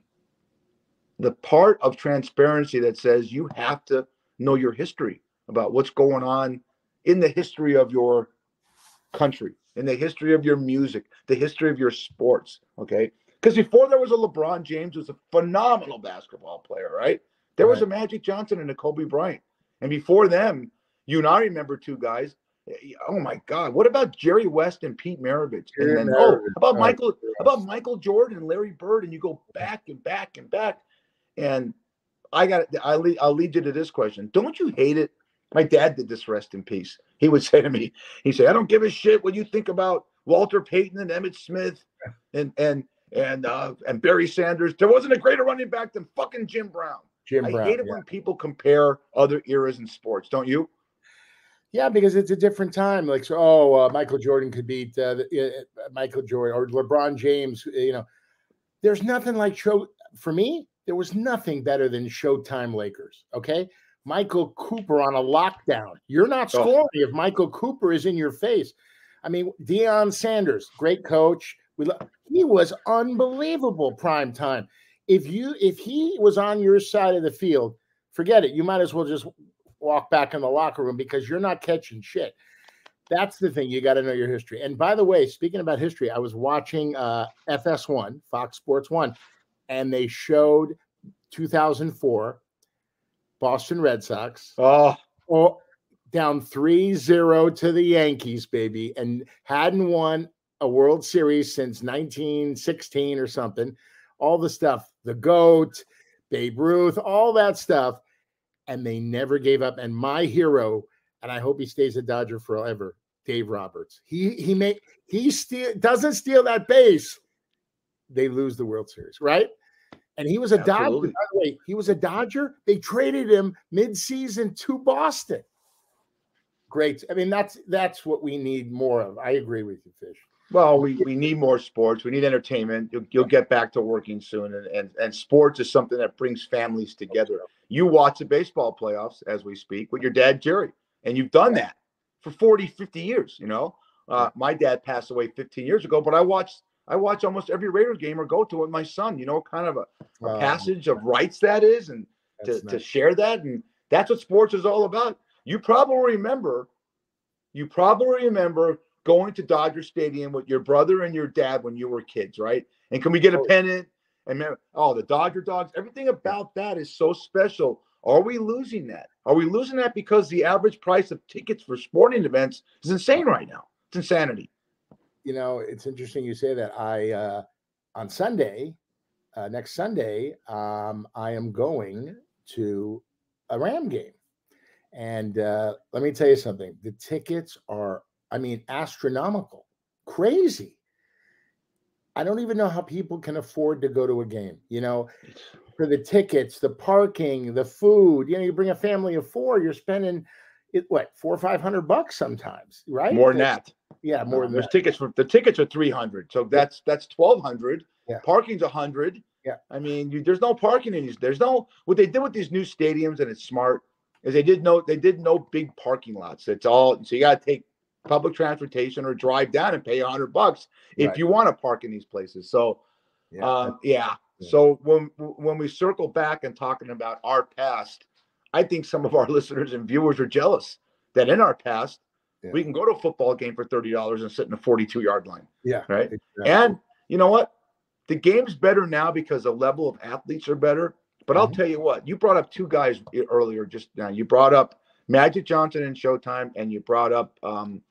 [1.18, 4.06] the part of transparency that says you have to
[4.38, 6.60] know your history about what's going on
[7.04, 8.28] in the history of your
[9.12, 12.60] country, in the history of your music, the history of your sports.
[12.78, 13.10] Okay.
[13.40, 17.20] Because before there was a LeBron James, who was a phenomenal basketball player, right?
[17.56, 19.40] There was a Magic Johnson and a Kobe Bryant.
[19.80, 20.70] And before them,
[21.06, 22.36] you and I remember two guys.
[22.68, 23.72] eh, Oh my God!
[23.74, 25.68] What about Jerry West and Pete Maravich?
[25.78, 26.78] And then oh, about.
[26.78, 30.78] Michael, about Michael Jordan and Larry Bird, and you go back and back and back.
[31.38, 31.72] And
[32.32, 34.30] I got I lead, I'll lead you to this question.
[34.32, 35.10] Don't you hate it?
[35.54, 36.98] My dad did this rest in peace.
[37.18, 37.92] He would say to me,
[38.24, 41.36] he said, I don't give a shit what you think about Walter Payton and Emmitt
[41.36, 41.82] Smith
[42.34, 44.74] and and and uh and Barry Sanders.
[44.78, 47.00] There wasn't a greater running back than fucking Jim Brown.
[47.26, 47.68] Jim I Brown.
[47.68, 47.94] hate it yeah.
[47.94, 50.68] when people compare other eras in sports, don't you?
[51.72, 53.06] Yeah, because it's a different time.
[53.06, 57.16] Like, so, oh, uh, Michael Jordan could beat uh, the- uh, Michael Jordan or LeBron
[57.16, 57.66] James.
[57.66, 58.06] You know,
[58.82, 60.66] there's nothing like show for me.
[60.88, 63.24] There was nothing better than Showtime Lakers.
[63.34, 63.68] Okay,
[64.06, 65.92] Michael Cooper on a lockdown.
[66.06, 66.62] You're not Oh.
[66.62, 68.72] scoring if Michael Cooper is in your face.
[69.22, 71.54] I mean, Deion Sanders, great coach.
[71.76, 74.66] We lo- he was unbelievable prime time.
[75.08, 77.76] If you if he was on your side of the field,
[78.12, 78.52] forget it.
[78.52, 79.26] You might as well just
[79.80, 82.34] walk back in the locker room because you're not catching shit.
[83.10, 83.68] That's the thing.
[83.68, 84.62] You got to know your history.
[84.62, 89.14] And by the way, speaking about history, I was watching uh, FS1, Fox Sports One,
[89.68, 90.76] and they showed
[91.32, 92.40] 2004
[93.40, 94.96] Boston Red Sox Oh,
[95.30, 95.58] oh,
[96.10, 100.28] down 3-0 to the Yankees, baby, and hadn't won
[100.60, 103.76] a World Series since 1916 or something.
[104.18, 105.84] All the stuff, the GOAT,
[106.30, 108.00] Babe Ruth, all that stuff.
[108.66, 109.78] And they never gave up.
[109.78, 110.84] And my hero,
[111.22, 114.00] and I hope he stays a Dodger forever, Dave Roberts.
[114.04, 117.18] He he may he steal doesn't steal that base.
[118.10, 119.48] They lose the World Series, right?
[120.18, 121.06] And he was a Dodger.
[121.06, 122.56] By the way, he was a Dodger.
[122.66, 125.42] They traded him mid-season to Boston.
[126.68, 127.04] Great.
[127.10, 129.16] I mean, that's that's what we need more of.
[129.18, 130.18] I agree with you, Fish.
[130.50, 132.04] Well, we, we need more sports.
[132.04, 132.90] We need entertainment.
[132.92, 134.54] You'll, you'll get back to working soon.
[134.54, 137.40] And, and, and sports is something that brings families together.
[137.68, 140.72] You watch the baseball playoffs as we speak with your dad, Jerry,
[141.04, 141.76] and you've done that
[142.22, 143.36] for 40, 50 years.
[143.38, 143.76] You know,
[144.08, 147.68] uh, my dad passed away 15 years ago, but I watched, I watch almost every
[147.68, 149.84] Raiders game or go to with my son, you know, kind of a,
[150.24, 152.06] a passage of rites that is, and
[152.44, 153.40] to, that's to share that.
[153.40, 155.18] And that's what sports is all about.
[155.44, 156.68] You probably remember,
[157.52, 161.88] you probably remember going to Dodger Stadium with your brother and your dad when you
[161.88, 162.66] were kids, right?
[162.90, 163.44] And can we get a Oh.
[163.46, 163.88] pennant?
[164.26, 167.82] And man, oh, the Dodger dogs, everything about that is so special.
[168.04, 169.08] Are we losing that?
[169.24, 173.26] Are we losing that because the average price of tickets for sporting events is insane
[173.26, 173.64] right now?
[173.88, 174.50] It's insanity.
[175.28, 176.72] You know, it's interesting you say that.
[176.80, 177.42] I uh,
[177.94, 178.74] on Sunday,
[179.36, 182.16] uh, next Sunday, um, I am going
[182.54, 183.02] to
[183.50, 184.14] a Ram game,
[184.94, 189.66] and uh, let me tell you something: the tickets are, I mean, astronomical,
[190.06, 190.78] crazy.
[192.16, 194.56] I don't even know how people can afford to go to a game.
[194.70, 195.10] You know,
[195.76, 198.30] for the tickets, the parking, the food.
[198.30, 200.24] You know, you bring a family of four, you're spending
[200.72, 203.12] it what four or five hundred bucks sometimes, right?
[203.12, 203.70] More than that.
[204.02, 204.72] Yeah, more than There's that.
[204.72, 206.30] tickets for the tickets are 300.
[206.32, 207.84] So that's that's 1200.
[208.08, 208.18] Yeah.
[208.24, 209.22] Parking's 100.
[209.44, 209.56] Yeah.
[209.70, 211.16] I mean, you, there's no parking in these.
[211.16, 213.82] There's no what they did with these new stadiums, and it's smart.
[214.22, 216.48] Is they did no they did no big parking lots.
[216.48, 217.64] It's all so you got to take
[218.06, 221.18] public transportation or drive down and pay 100 bucks if Right.
[221.18, 222.50] you want to park in these places.
[222.50, 222.80] So
[223.30, 224.14] Yeah, um, yeah.
[224.38, 224.48] Yeah.
[224.50, 228.04] So when when we circle back and talking about our past,
[228.52, 230.78] I think some of our listeners and viewers are jealous
[231.14, 232.00] that in our past
[232.42, 232.50] Yeah.
[232.52, 235.00] we can go to a football game for thirty dollars and sit in a forty-two
[235.00, 236.04] yard line, yeah, right?
[236.12, 236.20] exactly.
[236.46, 237.52] And you know what?
[238.06, 240.94] The game's better now because the level of athletes are better.
[241.26, 241.56] But I'll Mhm.
[241.56, 244.08] tell you what, you brought up two guys earlier just now.
[244.08, 247.82] You brought up Magic Johnson and Showtime, and you brought up um,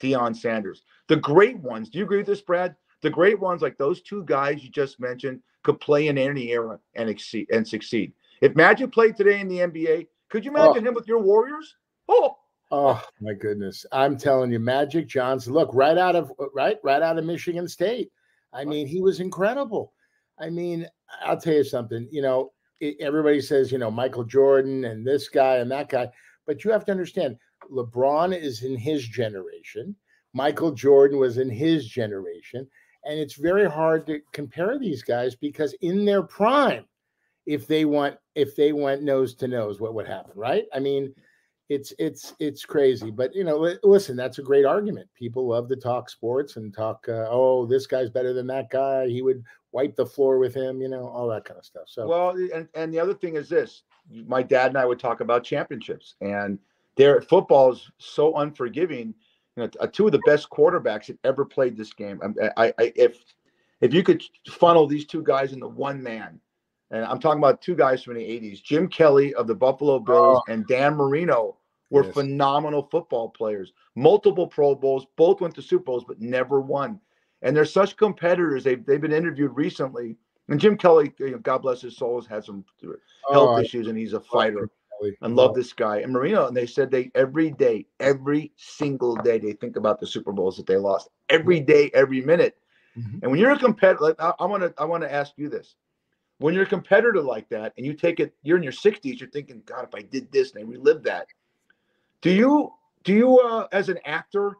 [0.00, 0.82] Deion Sanders.
[1.08, 1.88] The great ones.
[1.88, 2.74] Do you agree with this, Brad?
[3.02, 6.80] The great ones, like those two guys you just mentioned, could play in any era
[6.94, 8.12] and exceed and succeed.
[8.40, 11.76] If Magic played today in the NBA, could you imagine him with your Warriors?
[12.08, 12.38] Oh,
[12.70, 13.84] Oh my goodness!
[13.92, 15.52] I'm telling you, Magic Johnson.
[15.52, 18.10] Look, right out of uh, right, right out of Michigan State.
[18.52, 19.92] I mean, he was incredible.
[20.38, 20.88] I mean,
[21.24, 22.08] I'll tell you something.
[22.10, 26.08] You know, it, everybody says you know Michael Jordan and this guy and that guy,
[26.46, 27.36] but you have to understand
[27.70, 29.94] LeBron is in his generation.
[30.32, 32.68] Michael Jordan was in his generation.
[33.04, 36.84] And it's very hard to compare these guys because in their prime,
[37.46, 40.64] if they want if they went nose to nose, what would happen, right?
[40.74, 41.14] I mean,
[41.68, 45.08] it's it's it's crazy, but you know, listen, that's a great argument.
[45.14, 47.06] People love to talk sports and talk.
[47.08, 49.06] Uh, oh, this guy's better than that guy.
[49.06, 51.84] He would wipe the floor with him, you know, all that kind of stuff.
[51.86, 53.82] So well, and and the other thing is this:
[54.26, 56.58] my dad and I would talk about championships, and
[56.96, 59.14] there football is so unforgiving
[59.56, 62.20] you know, uh, two of the best quarterbacks that ever played this game.
[62.42, 63.18] I, I, I, if
[63.80, 66.40] if you could funnel these two guys into one man,
[66.90, 70.42] and I'm talking about two guys from the '80s, Jim Kelly of the Buffalo Bills
[70.46, 70.52] oh.
[70.52, 71.56] and Dan Marino
[71.90, 72.14] were yes.
[72.14, 73.72] phenomenal football players.
[73.94, 77.00] Multiple Pro Bowls, both went to Super Bowls, but never won.
[77.42, 78.64] And they're such competitors.
[78.64, 80.16] They've they've been interviewed recently.
[80.48, 82.64] And Jim Kelly, you know, God bless his soul, has had some
[83.32, 84.68] health oh, issues, and he's a fighter
[85.22, 85.98] and love this guy.
[85.98, 90.06] And Marino, and they said they every day, every single day, they think about the
[90.06, 92.56] Super Bowls that they lost every day, every minute.
[92.96, 93.18] Mm-hmm.
[93.22, 95.48] And when you're a competitor, like, I, I want to, I want to ask you
[95.48, 95.74] this:
[96.38, 99.30] when you're a competitor like that, and you take it, you're in your 60s, you're
[99.30, 101.26] thinking, God, if I did this and I relived that,
[102.20, 102.72] do you,
[103.04, 104.56] do you, uh, as an actor,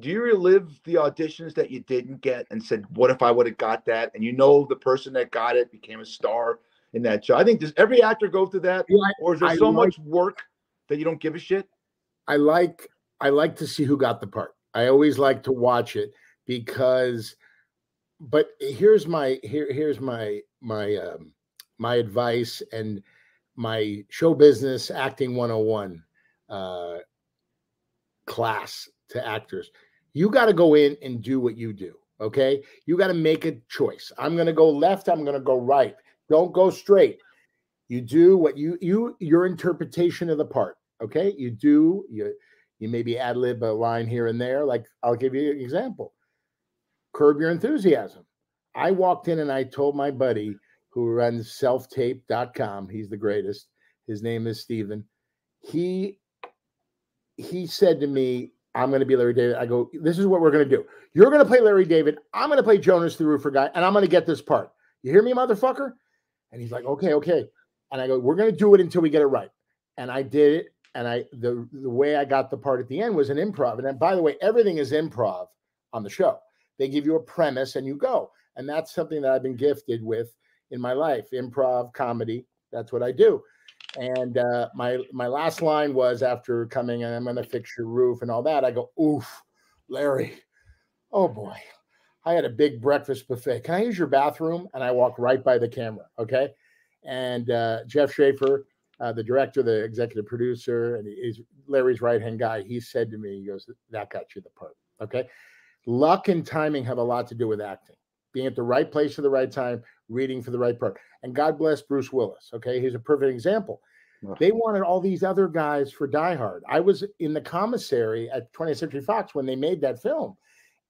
[0.00, 3.46] do you relive the auditions that you didn't get and said, what if I would
[3.46, 4.10] have got that?
[4.14, 6.58] And you know the person that got it became a star
[6.92, 7.36] in that show.
[7.36, 9.86] I think does every actor go through that, yeah, or is there I so like,
[9.86, 10.42] much work
[10.88, 11.68] that you don't give a shit?
[12.26, 12.88] I like
[13.20, 14.54] I like to see who got the part.
[14.74, 16.12] I always like to watch it
[16.44, 17.36] because.
[18.20, 21.32] But here's my here here's my my um,
[21.78, 23.02] my advice and
[23.56, 26.02] my show business acting 101
[26.48, 26.98] uh,
[28.26, 29.70] class to actors.
[30.12, 31.94] You got to go in and do what you do.
[32.20, 32.62] Okay.
[32.86, 34.12] You got to make a choice.
[34.18, 35.08] I'm going to go left.
[35.08, 35.94] I'm going to go right.
[36.28, 37.18] Don't go straight.
[37.88, 40.76] You do what you you your interpretation of the part.
[41.00, 42.34] Okay, you do you
[42.78, 44.64] you maybe ad lib a line here and there.
[44.64, 46.12] Like I'll give you an example.
[47.16, 48.26] Curb your enthusiasm.
[48.74, 50.54] I walked in and I told my buddy
[50.90, 52.90] who runs selftape.com.
[52.90, 53.68] He's the greatest.
[54.06, 55.02] His name is Steven.
[55.60, 56.18] He
[57.38, 59.56] he said to me, I'm going to be Larry David.
[59.56, 60.84] I go, this is what we're going to do.
[61.14, 62.18] You're going to play Larry David.
[62.34, 64.70] I'm going to play Jonas the Roofer guy, and I'm going to get this part.
[65.02, 65.92] You hear me, motherfucker?
[66.52, 67.44] And he's like, okay, okay.
[67.92, 69.50] And I go, we're going to do it until we get it right.
[69.96, 70.66] And I did it.
[70.94, 73.76] And I, the, the way I got the part at the end was an improv.
[73.76, 75.48] And then, by the way, everything is improv
[75.92, 76.38] on the show.
[76.78, 78.30] They give you a premise and you go.
[78.56, 80.34] And that's something that I've been gifted with
[80.70, 82.46] in my life improv, comedy.
[82.72, 83.42] That's what I do.
[83.98, 87.86] And uh, my my last line was after coming and I'm going to fix your
[87.86, 88.64] roof and all that.
[88.64, 89.42] I go, oof,
[89.88, 90.34] Larry.
[91.12, 91.56] Oh boy,
[92.24, 93.64] I had a big breakfast buffet.
[93.64, 94.68] Can I use your bathroom?
[94.74, 96.06] And I walk right by the camera.
[96.18, 96.48] Okay.
[97.04, 98.66] And uh, Jeff Schaffer,
[99.00, 103.18] uh, the director, the executive producer, and he's Larry's right hand guy, he said to
[103.18, 104.76] me, he goes, That got you the part.
[105.00, 105.28] Okay.
[105.86, 107.96] Luck and timing have a lot to do with acting,
[108.32, 110.98] being at the right place at the right time, reading for the right part.
[111.22, 112.50] And God bless Bruce Willis.
[112.52, 112.80] Okay.
[112.80, 113.80] He's a perfect example.
[114.40, 116.64] They wanted all these other guys for Die Hard.
[116.68, 120.36] I was in the commissary at 20th Century Fox when they made that film.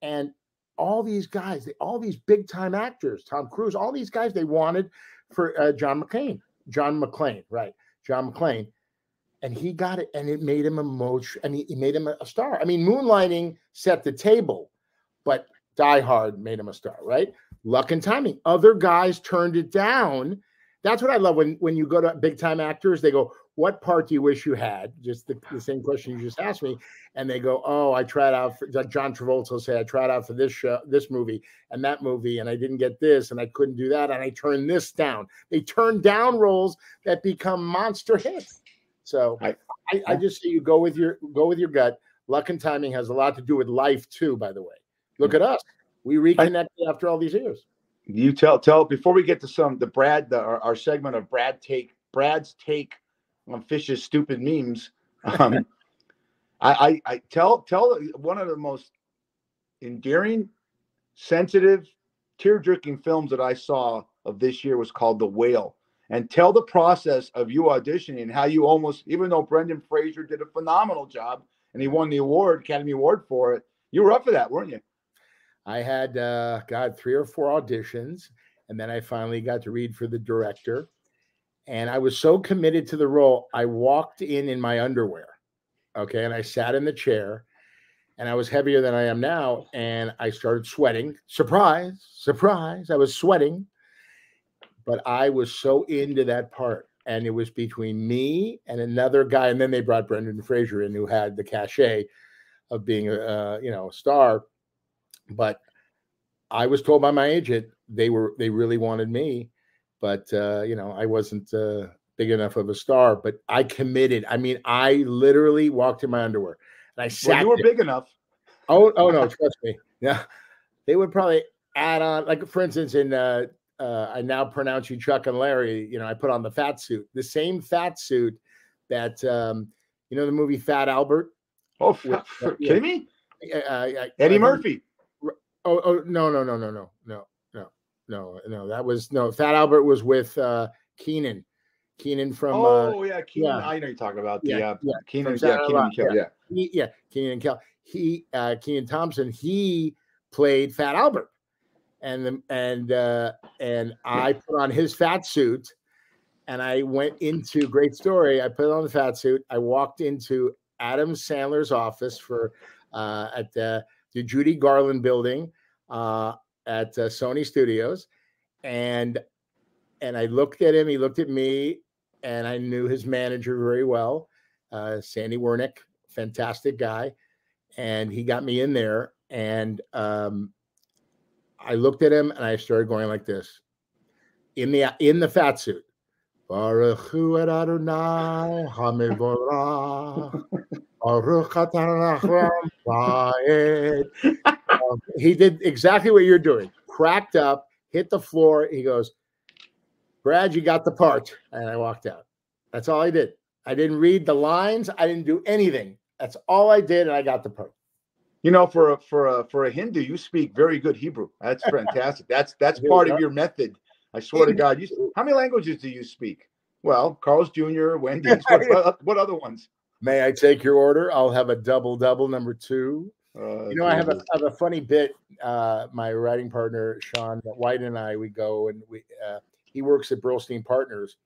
[0.00, 0.30] And
[0.78, 4.90] all these guys, all these big time actors, Tom Cruise, all these guys they wanted
[5.32, 7.74] for uh, John McClane, John McClane, right?
[8.06, 8.68] John McClane.
[9.42, 12.16] And he got it, and it made him a motion, and he, made him a,
[12.20, 12.58] a star.
[12.60, 14.70] I mean, Moonlighting set the table,
[15.26, 17.34] but Die Hard made him a star, right?
[17.64, 18.40] Luck and timing.
[18.46, 20.40] Other guys turned it down.
[20.82, 23.02] That's what I love when when you go to big time actors.
[23.02, 24.92] They go, what part do you wish you had?
[25.00, 26.76] Just the, the, same question you just asked me.
[27.14, 30.10] And they go, oh, I tried out for like John Travolta will say, I tried
[30.10, 33.40] out for this show, this movie and that movie, and I didn't get this, and
[33.40, 35.26] I couldn't do that, and I turned this down.
[35.50, 38.60] They turn down roles that become monster hits.
[39.04, 39.56] So I,
[39.92, 41.98] I, I just say you go with your go with your gut.
[42.28, 44.74] Luck and timing has a lot to do with life too, by the way.
[45.18, 45.60] Look at us.
[46.04, 47.64] We reconnected after all these years.
[48.04, 51.28] You tell tell before we get to some the Brad the, our, our segment of
[51.28, 52.94] Brad take Brad's take
[53.48, 54.90] on Fish's stupid memes.
[55.24, 55.66] Um,
[56.60, 58.92] I, I, I tell tell one of the most
[59.82, 60.48] endearing,
[61.14, 61.88] sensitive,
[62.38, 65.76] tear jerking films that I saw of this year was called The Whale.
[66.08, 70.40] And tell the process of you auditioning how you almost, even though Brendan Fraser did
[70.40, 71.42] a phenomenal job
[71.72, 74.70] and he won the award, Academy Award for it, you were up for that, weren't
[74.70, 74.80] you?
[75.66, 78.30] I had uh, got three or four auditions,
[78.68, 80.88] and then I finally got to read for the director
[81.66, 85.26] and I was so committed to the role, I walked in in my underwear.
[85.96, 86.24] Okay.
[86.24, 87.44] And I sat in the chair
[88.18, 91.14] and I was heavier than I am now, and I started sweating.
[91.26, 92.88] Surprise, surprise!
[92.88, 93.66] I was sweating,
[94.86, 99.48] but I was so into that part, and it was between me and another guy,
[99.48, 102.06] and then they brought Brendan Fraser in, who had the cachet
[102.70, 104.44] of being a uh, you know a star,
[105.30, 105.60] but
[106.50, 109.50] I was told by my agent they were they really wanted me,
[110.00, 113.16] but uh, you know I wasn't uh, big enough of a star.
[113.16, 114.24] But I committed.
[114.28, 116.58] I mean, I literally walked in my underwear
[116.96, 117.28] and I sat.
[117.28, 117.72] Well, you were there.
[117.72, 118.08] big enough.
[118.68, 119.78] Oh, oh no, trust me.
[120.00, 120.22] Yeah,
[120.86, 121.42] they would probably
[121.76, 123.46] add on, like for instance, in uh,
[123.78, 125.86] uh, I now pronounce you Chuck and Larry.
[125.90, 128.38] You know, I put on the fat suit, the same fat suit
[128.88, 129.68] that um,
[130.10, 131.30] you know the movie Fat Albert.
[131.80, 132.68] Oh, With- uh, f- yeah.
[132.68, 133.08] kidding me?
[133.68, 134.82] Uh, Eddie Murphy.
[135.66, 137.70] Oh, oh no, no, no, no, no, no, no,
[138.08, 138.68] no, no.
[138.68, 139.32] That was no.
[139.32, 141.44] Fat Albert was with uh, Kenan.
[141.98, 143.48] Kenan from uh, oh yeah, Kenan.
[143.48, 143.68] yeah.
[143.68, 145.38] I know you're talking about the Yeah, uh, yeah, Kenan.
[145.42, 146.24] Yeah, Kenan Kel, yeah.
[146.48, 147.60] he, yeah, Kenan and Kel.
[147.82, 149.30] He, uh, Kenan Thompson.
[149.30, 149.96] He
[150.30, 151.30] played Fat Albert,
[152.00, 155.68] and the, and uh, and I put on his fat suit,
[156.46, 158.40] and I went into great story.
[158.40, 159.44] I put on the fat suit.
[159.50, 162.52] I walked into Adam Sandler's office for
[162.92, 163.84] uh, at the,
[164.16, 165.52] the Judy Garland building
[165.90, 166.32] uh,
[166.66, 168.06] at uh, Sony Studios,
[168.64, 169.18] and
[170.00, 170.88] and I looked at him.
[170.88, 171.80] He looked at me,
[172.22, 174.30] and I knew his manager very well,
[174.72, 175.76] uh, Sandy Wernick,
[176.08, 177.12] fantastic guy,
[177.76, 179.12] and he got me in there.
[179.28, 180.50] And um,
[181.60, 183.60] I looked at him, and I started going like this
[184.56, 185.84] in the in the fat suit.
[186.48, 188.66] Baruch Adonai.
[191.06, 194.04] Baruch atah Hashem va'ed.
[194.68, 196.68] Um, He did exactly what you're doing.
[196.88, 198.68] Cracked up, hit the floor.
[198.68, 199.12] He goes,
[200.24, 201.32] Brad, you got the part.
[201.52, 202.26] And I walked out.
[202.72, 203.34] That's all I did.
[203.66, 204.90] I didn't read the lines.
[204.98, 205.96] I didn't do anything.
[206.18, 207.06] That's all I did.
[207.06, 207.72] And I got the part.
[208.42, 211.28] You know, for a for a for a Hindu, you speak very good Hebrew.
[211.40, 212.26] That's fantastic.
[212.26, 213.76] That's that's part of your method.
[214.12, 214.80] I swear to God.
[214.80, 216.48] You, how many languages do you speak?
[216.82, 218.44] Well, Carl's Jr., Wendy's.
[218.48, 219.68] What, what other ones?
[220.00, 221.12] May I take your order?
[221.12, 223.12] I'll have a double double number two.
[223.38, 225.12] Uh, You know, I have a, have a funny bit.
[225.42, 229.02] Uh, my writing partner Sean White and I, we go and we.
[229.26, 231.16] Uh, he works at Burlstein Partners,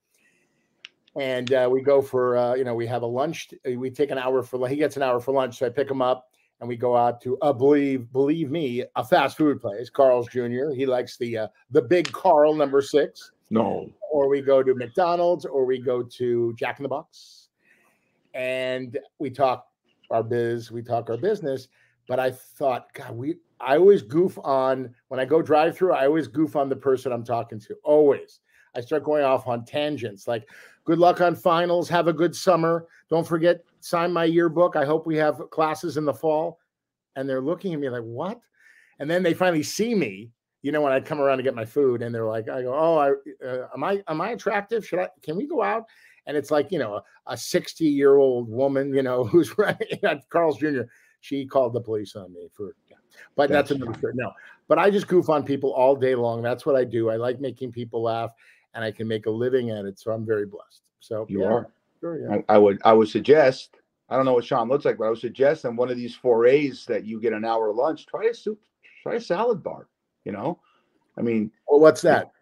[1.14, 3.48] and uh, we go for uh, you know we have a lunch.
[3.64, 6.02] We take an hour for he gets an hour for lunch, so I pick him
[6.02, 10.28] up and we go out to uh, believe believe me a fast food place, Carl's
[10.28, 10.70] Jr.
[10.74, 13.90] He likes the uh, the big Carl number six no.
[14.12, 17.39] or we go to McDonald's, or we go to Jack in the Box,
[18.34, 19.66] and we talk
[20.10, 21.68] our biz, we talk our business.
[22.08, 26.06] But I thought, God, we I always goof on when I go drive through, I
[26.06, 27.76] always goof on the person I'm talking to.
[27.84, 28.40] Always.
[28.74, 30.48] I start going off on tangents like,
[30.84, 32.86] good luck on finals, have a good summer.
[33.08, 34.76] Don't forget, sign my yearbook.
[34.76, 36.58] I hope we have classes in the fall.
[37.16, 38.40] And they're looking at me like, what?
[38.98, 40.30] And then they finally see me,
[40.62, 42.74] you know, when I come around to get my food, and they're like, I go,
[42.74, 44.86] oh, I uh, am I am I attractive?
[44.86, 45.84] Should I can we go out?
[46.26, 50.28] And it's like, you know, a 60 year old woman, you know, who's right at
[50.30, 50.82] Carl's Jr.
[51.20, 52.96] She called the police on me for, yeah.
[53.36, 54.14] but that's, That's another story.
[54.16, 54.32] No,
[54.68, 56.40] but I just goof on people all day long.
[56.42, 57.10] That's what I do.
[57.10, 58.30] I like making people laugh,
[58.72, 59.98] and I can make a living at it.
[59.98, 60.80] So I'm very blessed.
[61.00, 61.70] So You yeah, are.
[62.00, 62.36] sure, yeah.
[62.48, 63.76] I, I would I would suggest.
[64.08, 66.14] I don't know what Sean looks like, but I would suggest on one of these
[66.16, 68.06] forays that you get an hour lunch.
[68.06, 68.58] Try a soup.
[69.02, 69.88] Try a salad bar.
[70.24, 70.58] You know,
[71.18, 72.32] I mean, Well, what's that?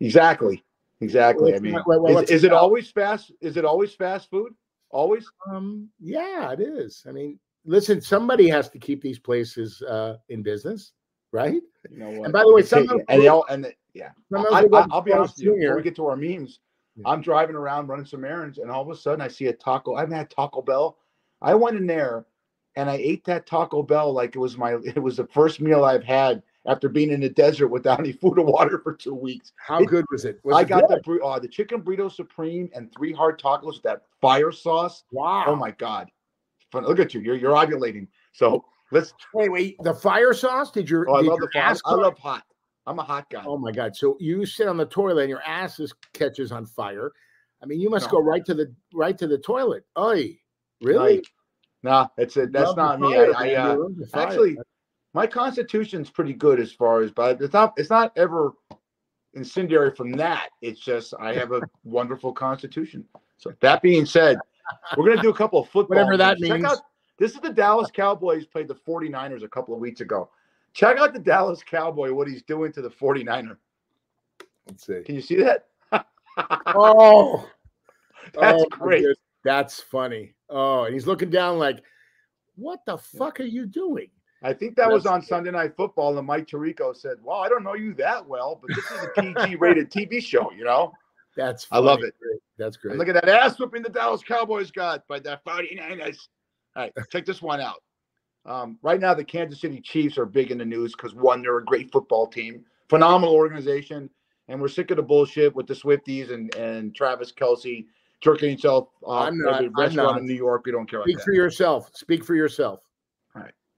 [0.00, 0.62] exactly,
[1.00, 1.54] exactly.
[1.54, 3.32] I mean, well, well, is, is it always fast?
[3.40, 4.54] Is it always fast food?
[4.90, 5.30] Always?
[5.50, 7.04] Um, yeah, it is.
[7.08, 10.92] I mean, listen, somebody has to keep these places uh, in business,
[11.32, 11.62] right?
[11.90, 12.24] You know what?
[12.24, 14.10] And by the way, some of and they all and they, yeah.
[14.34, 15.56] I, they go I, to I'll be honest with you.
[15.60, 16.60] Before we get to our memes,
[16.96, 17.10] Yeah.
[17.10, 19.94] I'm driving around running some errands, and all of a sudden I see a taco.
[19.94, 20.98] I haven't had Taco Bell.
[21.40, 22.26] I went in there,
[22.74, 24.74] and I ate that Taco Bell like it was my.
[24.84, 28.38] It was the first meal I've had after being in the desert without any food
[28.38, 29.52] or water for two weeks.
[29.56, 30.40] How It- good was it?
[30.44, 31.02] Was I it got good?
[31.04, 35.04] the uh, the chicken burrito supreme and three hard tacos with that fire sauce.
[35.12, 35.44] wow.
[35.46, 36.10] Oh my god!
[36.72, 36.84] Fun.
[36.84, 37.20] Look at you.
[37.20, 38.08] You're you're ovulating.
[38.32, 39.14] So let's.
[39.34, 39.76] Wait, wait.
[39.82, 40.70] The fire sauce?
[40.70, 41.76] Did your Oh, I did love the fire.
[41.84, 42.44] I love hot.
[42.86, 43.42] I'm a hot guy.
[43.46, 43.94] Oh my god!
[43.96, 47.12] So you sit on the toilet and your ass is, catches on fire.
[47.62, 48.18] I mean, you must No.
[48.18, 49.84] go right to the right to the toilet.
[49.98, 50.38] Oy,
[50.80, 51.16] really?
[51.16, 51.26] Like,
[51.82, 52.50] nah, that's it.
[52.52, 53.14] That's Love not me.
[53.16, 54.26] I, I uh, You love the fire.
[54.26, 54.56] actually
[55.18, 58.52] my constitution's pretty good as far as but it's not it's not ever
[59.34, 63.04] incendiary from that it's just i have a wonderful constitution
[63.36, 64.38] so that being said
[64.96, 66.64] we're going to do a couple of football Whatever that means.
[66.64, 66.78] out
[67.18, 70.30] this is the dallas cowboys played the 49ers a couple of weeks ago
[70.72, 73.56] check out the dallas cowboy what he's doing to the 49er
[74.68, 75.02] Let's see.
[75.04, 75.66] can you see that
[76.66, 77.44] Oh,
[78.34, 79.04] That's oh, great.
[79.42, 80.34] That's funny.
[80.50, 81.82] Oh, and he's looking down like,
[82.54, 84.10] What the fuck are you doing?
[84.42, 87.64] I think that was on Sunday Night Football, and Mike Tirico said, "Well, I don't
[87.64, 90.92] know you that well, but this is a PG-rated TV show, you know."
[91.36, 92.14] That's I love it.
[92.58, 92.92] That's great.
[92.92, 96.18] And look at that ass whooping the Dallas Cowboys got by the 49ers.
[96.76, 97.82] All right, check this one out.
[98.46, 101.58] Um, right now, the Kansas City Chiefs are big in the news because one, they're
[101.58, 104.08] a great football team, phenomenal organization,
[104.48, 107.86] and we're sick of the bullshit with the Swifties and and Travis Kelce
[108.20, 110.20] jerking himself off I'm not- every I'm restaurant not.
[110.20, 110.62] in New York.
[110.64, 111.24] We don't care about Speak that.
[111.24, 111.90] for yourself.
[111.94, 112.80] Speak for yourself.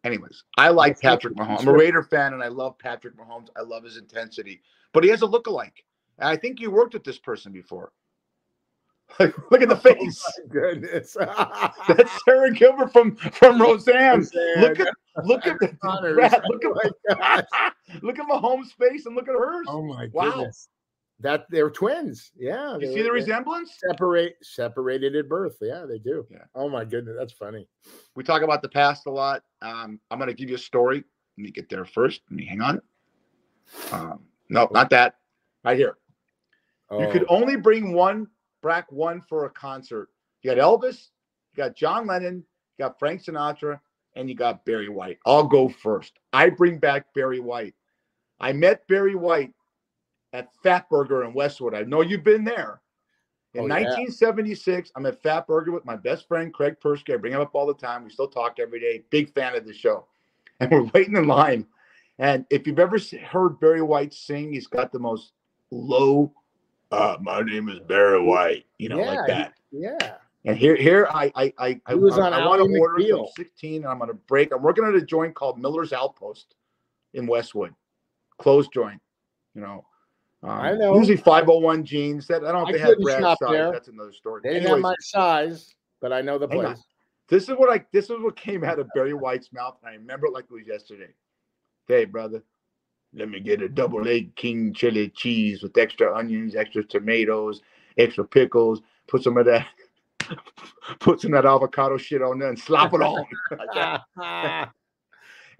[0.05, 1.61] Anyways, I like That's Patrick not- Mahomes.
[1.61, 3.48] I'm a Raider fan, and I love Patrick Mahomes.
[3.57, 5.84] I love his intensity, but he has a look-alike.
[6.18, 7.92] And I think you worked with this person before.
[9.18, 10.24] Like, look at the oh face.
[10.51, 11.16] Goodness.
[11.88, 14.24] That's Sara Gilbert from from Roseanne.
[14.59, 14.94] Look at
[15.24, 15.76] look at the.
[15.82, 17.48] Brad, look Oh my at
[18.05, 19.66] look at Mahomes' face and look at hers.
[19.68, 20.30] Oh my Wow.
[20.30, 20.68] goodness.
[21.21, 22.33] That they're twins.
[22.37, 22.79] Yeah.
[22.79, 23.79] you see were- the resemblance?
[23.79, 25.57] Separate separated at birth.
[25.61, 26.27] Yeah, they do.
[26.31, 26.45] Yeah.
[26.55, 27.16] Oh my goodness.
[27.18, 27.68] That's funny.
[28.16, 29.43] We talk about the past a lot.
[29.61, 31.05] Um, I'm going to give you a story.
[31.37, 32.23] Let me get there first.
[32.31, 32.81] Let me hang on.
[33.93, 35.16] Um, no, not that.
[35.62, 35.99] Right here.
[36.89, 38.27] Oh, You could only bring one
[38.62, 40.09] Brack one for a concert.
[40.43, 41.09] You got Elvis,
[41.53, 42.45] you got John Lennon,
[42.79, 43.81] you got Frank Sinatra,
[44.16, 45.18] and you got Barry White.
[45.25, 46.18] I'll go first.
[46.33, 47.75] I bring back Barry White.
[48.39, 49.53] I met Barry White
[50.33, 51.74] at Fatburger in Westwood.
[51.74, 52.81] I know you've been there.
[53.55, 53.83] In Oh, yeah.
[53.83, 57.14] 1976, I'm at Fatburger with my best friend Craig Persky.
[57.14, 58.05] I bring him up all the time.
[58.05, 59.03] We still talk every day.
[59.11, 60.07] Big fan of the show.
[60.61, 61.66] And we're waiting in line.
[62.18, 65.33] And if you've ever heard Barry White sing, he's got the most
[65.70, 66.33] low,
[66.93, 69.53] uh, my name is Barry White, you know, Yeah, like he- that.
[69.72, 70.14] yeah.
[70.47, 73.01] And here, here, I, I, I, I, was I, on I want Ally to order
[73.03, 73.28] some McBeal.
[73.37, 74.53] 16, and I'm going to break.
[74.55, 76.55] I'm working at a joint called Miller's Outpost
[77.14, 77.74] in Westwood,
[78.39, 79.03] closed joint.
[79.55, 79.85] You know,
[80.43, 80.97] um, I know.
[80.97, 82.26] Usually 501 jeans.
[82.26, 83.36] That I don't know I they have couldn't Brad's size.
[83.51, 83.72] there.
[83.72, 84.41] That's another story.
[84.43, 86.64] They didn't have my size, but I know the on.
[86.64, 86.82] place.
[87.28, 89.76] this is what I this is what came out of Barry White's mouth.
[89.84, 91.12] I remember it like it was yesterday.
[91.86, 92.43] Hey, brother,
[93.12, 97.61] let me get a double egg king chili cheese with extra onions, extra tomatoes,
[97.99, 98.80] extra pickles.
[99.09, 99.66] Put some of that,
[101.01, 103.26] put some of that avocado shit on there and slap it on.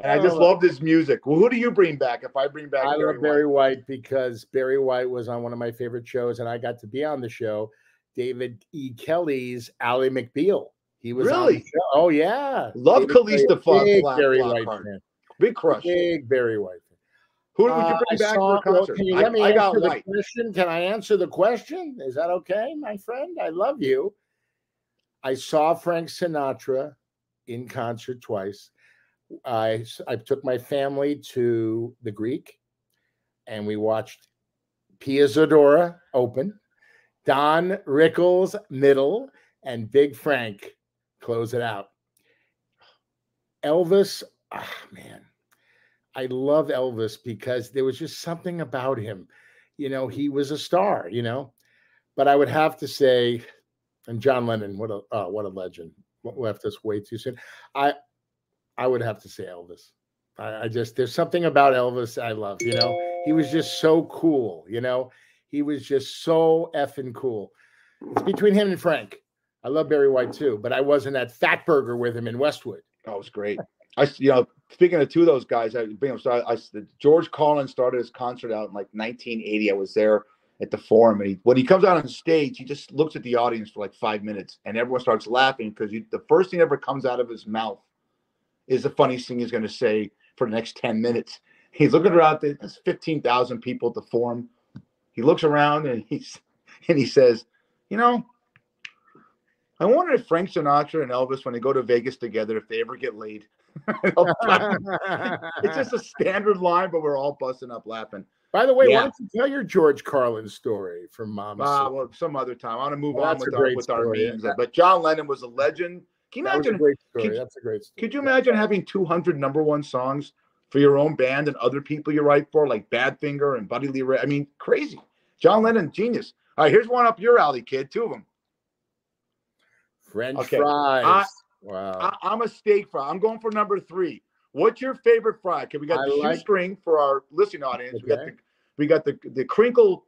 [0.03, 0.41] And I just Oh.
[0.41, 1.27] loved his music.
[1.27, 3.87] Well, who do you bring back if I bring back I Barry love Barry White
[3.87, 7.05] because Barry White was on one of my favorite shows, and I got to be
[7.05, 7.71] on the show.
[8.17, 8.93] David E.
[8.95, 10.69] Kelley's Ally McBeal.
[10.99, 11.65] He was Really?
[11.95, 14.67] Oh yeah, Love David Calista Fo- big Black- Barry Blackheart.
[14.67, 15.01] White fan.
[15.39, 15.83] Big crush.
[15.85, 16.81] Big Barry White.
[16.89, 16.99] fan.
[17.55, 18.97] Who would you Uh, bring I back saw- for a well, concert?
[18.97, 20.05] Can you I, let me I got answer the White.
[20.05, 20.53] question?
[20.53, 21.99] Can I answer the question?
[22.01, 23.39] Is that okay, my friend?
[23.41, 24.13] I love you.
[25.23, 26.95] I saw Frank Sinatra
[27.47, 28.71] in concert twice.
[29.45, 32.59] I I took my family to the Greek,
[33.47, 34.29] and we watched
[34.99, 36.59] Pia Zadora open,
[37.25, 39.31] Don Rickles middle,
[39.65, 40.71] and Big Frank
[41.21, 41.89] close it out.
[43.65, 44.23] Elvis,
[44.53, 45.21] ah man,
[46.15, 49.29] I love Elvis because there was just something about him.
[49.77, 51.53] You know, he was a star, you know.
[52.17, 53.43] But I would have to say,
[54.07, 55.93] and John Lennon, what a uh, what a legend.
[56.23, 57.39] What left us way too soon.
[57.75, 57.95] I
[58.81, 59.91] I would have to say Elvis.
[60.39, 62.99] I, I just there's something about Elvis I love, you know.
[63.27, 65.13] He was just so cool, you know.
[65.51, 67.53] He was just so effing cool.
[68.13, 69.17] It's between him and Frank.
[69.63, 72.81] I love Barry White too, but I wasn't at Fat Burger with him in Westwood.
[73.05, 73.61] That was great.
[73.99, 76.17] I, you know, speaking of two of those guys, I bring.
[76.17, 76.57] So I, I
[76.99, 79.71] George Carlin started his concert out in like 1980.
[79.71, 80.25] I was there
[80.63, 83.23] at the Forum, and he, when he comes out on stage, he just looks at
[83.25, 86.65] the audience for like five minutes, and everyone starts laughing because the first thing that
[86.65, 87.81] ever comes out of his mouth
[88.67, 91.41] is the funniest thing he's going to say for the next 10 minutes.
[91.73, 92.41] He's looking around.
[92.41, 94.49] There's 15,000 people at the Forum.
[95.13, 96.39] He looks around and he's
[96.89, 97.45] and he says,
[97.89, 98.25] "You know."
[99.79, 102.83] I wonder if Frank Sinatra and Elvis, when they go to Vegas together, if they
[102.83, 103.47] ever get laid.
[103.89, 108.27] it's just a standard line, but we're all busting up laughing.
[108.53, 108.97] By the way, Yeah.
[108.97, 111.61] why don't you tell your George Carlin story from Mom?
[111.61, 112.73] Ah, well, some other time.
[112.73, 114.45] I want to move Well, on with our, with our memes.
[114.57, 116.03] But John Lennon was a legend.
[116.33, 116.77] Can you that imagine?
[116.77, 117.29] great story.
[117.29, 118.01] could- That's a great story.
[118.01, 120.33] Could you imagine having 200 number one songs
[120.71, 124.03] for your own band and other people you write for, like Badfinger and Buddy Lee
[124.03, 124.19] Ray?
[124.19, 125.01] I mean, crazy.
[125.41, 126.35] John Lennon, genius.
[126.59, 127.91] All right, here's one up your alley, kid.
[127.91, 128.27] Two of them.
[130.13, 131.27] French Okay, fries.
[131.63, 131.93] wow.
[132.01, 133.09] I, I'm a steak fry.
[133.09, 134.23] I'm going for number three.
[134.53, 135.65] What's your favorite fry?
[135.65, 138.01] Okay, we got I the like- shoestring for our listening audience.
[138.03, 138.37] We got the
[138.77, 140.05] we got the the crinkle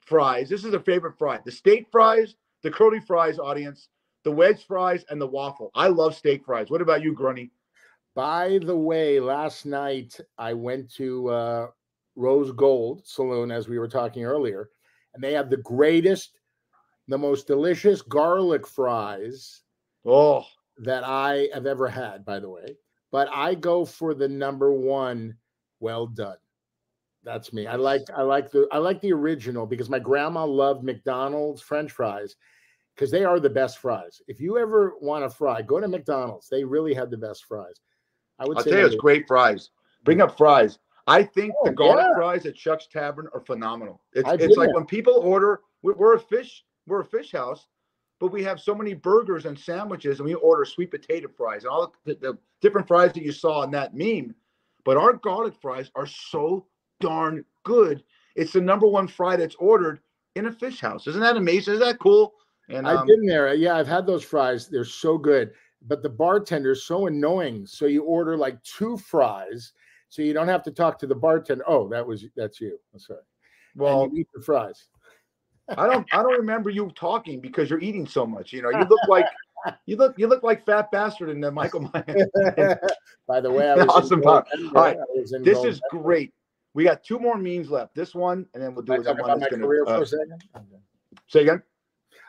[0.00, 0.48] fries.
[0.48, 1.38] This is a favorite fry.
[1.44, 3.88] The steak fries, the curly fries, audience,
[4.26, 5.70] the wedge fries, and the waffle.
[5.76, 6.68] I love steak fries.
[6.68, 7.52] What about you, Grunny?
[8.16, 11.66] By the way, last night I went to uh,
[12.16, 14.70] Rose Gold Saloon, as we were talking earlier,
[15.14, 16.40] and they have the greatest,
[17.06, 19.62] the most delicious garlic fries
[20.04, 20.44] Oh,
[20.78, 22.76] that I have ever had, by the way.
[23.12, 25.36] But I go for the number one.
[25.78, 26.38] Well done.
[27.22, 27.68] That's me.
[27.68, 31.92] I like I like the I like the original because my grandma loved McDonald's French
[31.92, 32.34] fries
[32.96, 34.22] because they are the best fries.
[34.26, 36.48] If you ever want a fry, go to McDonald's.
[36.48, 37.80] They really have the best fries.
[38.38, 39.70] I would I'll say tell you, it's great fries.
[40.04, 40.78] Bring up fries.
[41.06, 42.14] I think Oh, the garlic yeah.
[42.16, 44.00] fries at Chuck's Tavern are phenomenal.
[44.12, 45.60] It's it's like when people order.
[45.82, 46.64] We're, a fish.
[46.88, 47.68] We're a fish house,
[48.18, 51.70] but we have so many burgers and sandwiches, and we order sweet potato fries and
[51.70, 54.34] all the, the different fries that you saw in that meme.
[54.84, 56.66] But our garlic fries are so
[57.00, 58.02] darn good.
[58.34, 60.00] It's the number one fry that's ordered
[60.34, 61.06] in a fish house.
[61.06, 61.74] Isn't that amazing?
[61.74, 62.34] Isn't that cool?
[62.68, 63.54] And I've um, been there.
[63.54, 64.68] Yeah, I've had those fries.
[64.68, 65.52] They're so good.
[65.86, 67.66] But the bartender's so annoying.
[67.66, 69.72] So you order like two fries,
[70.08, 71.64] so you don't have to talk to the bartender.
[71.66, 72.78] Oh, that was that's you.
[72.92, 73.20] I'm sorry.
[73.76, 74.88] well, eat the fries.
[75.68, 78.52] I don't I don't remember you talking because you're eating so much.
[78.52, 79.26] You know, you look like
[79.86, 82.28] you look you look like fat bastard in the Michael Myers.
[83.28, 84.96] By the way, I was Awesome All right.
[85.14, 86.32] Was This is great.
[86.74, 87.94] We got two more memes left.
[87.94, 89.62] This one, and then we'll do Can I talk one about my gonna.
[89.62, 90.42] career for uh, a second?
[91.26, 91.62] say again.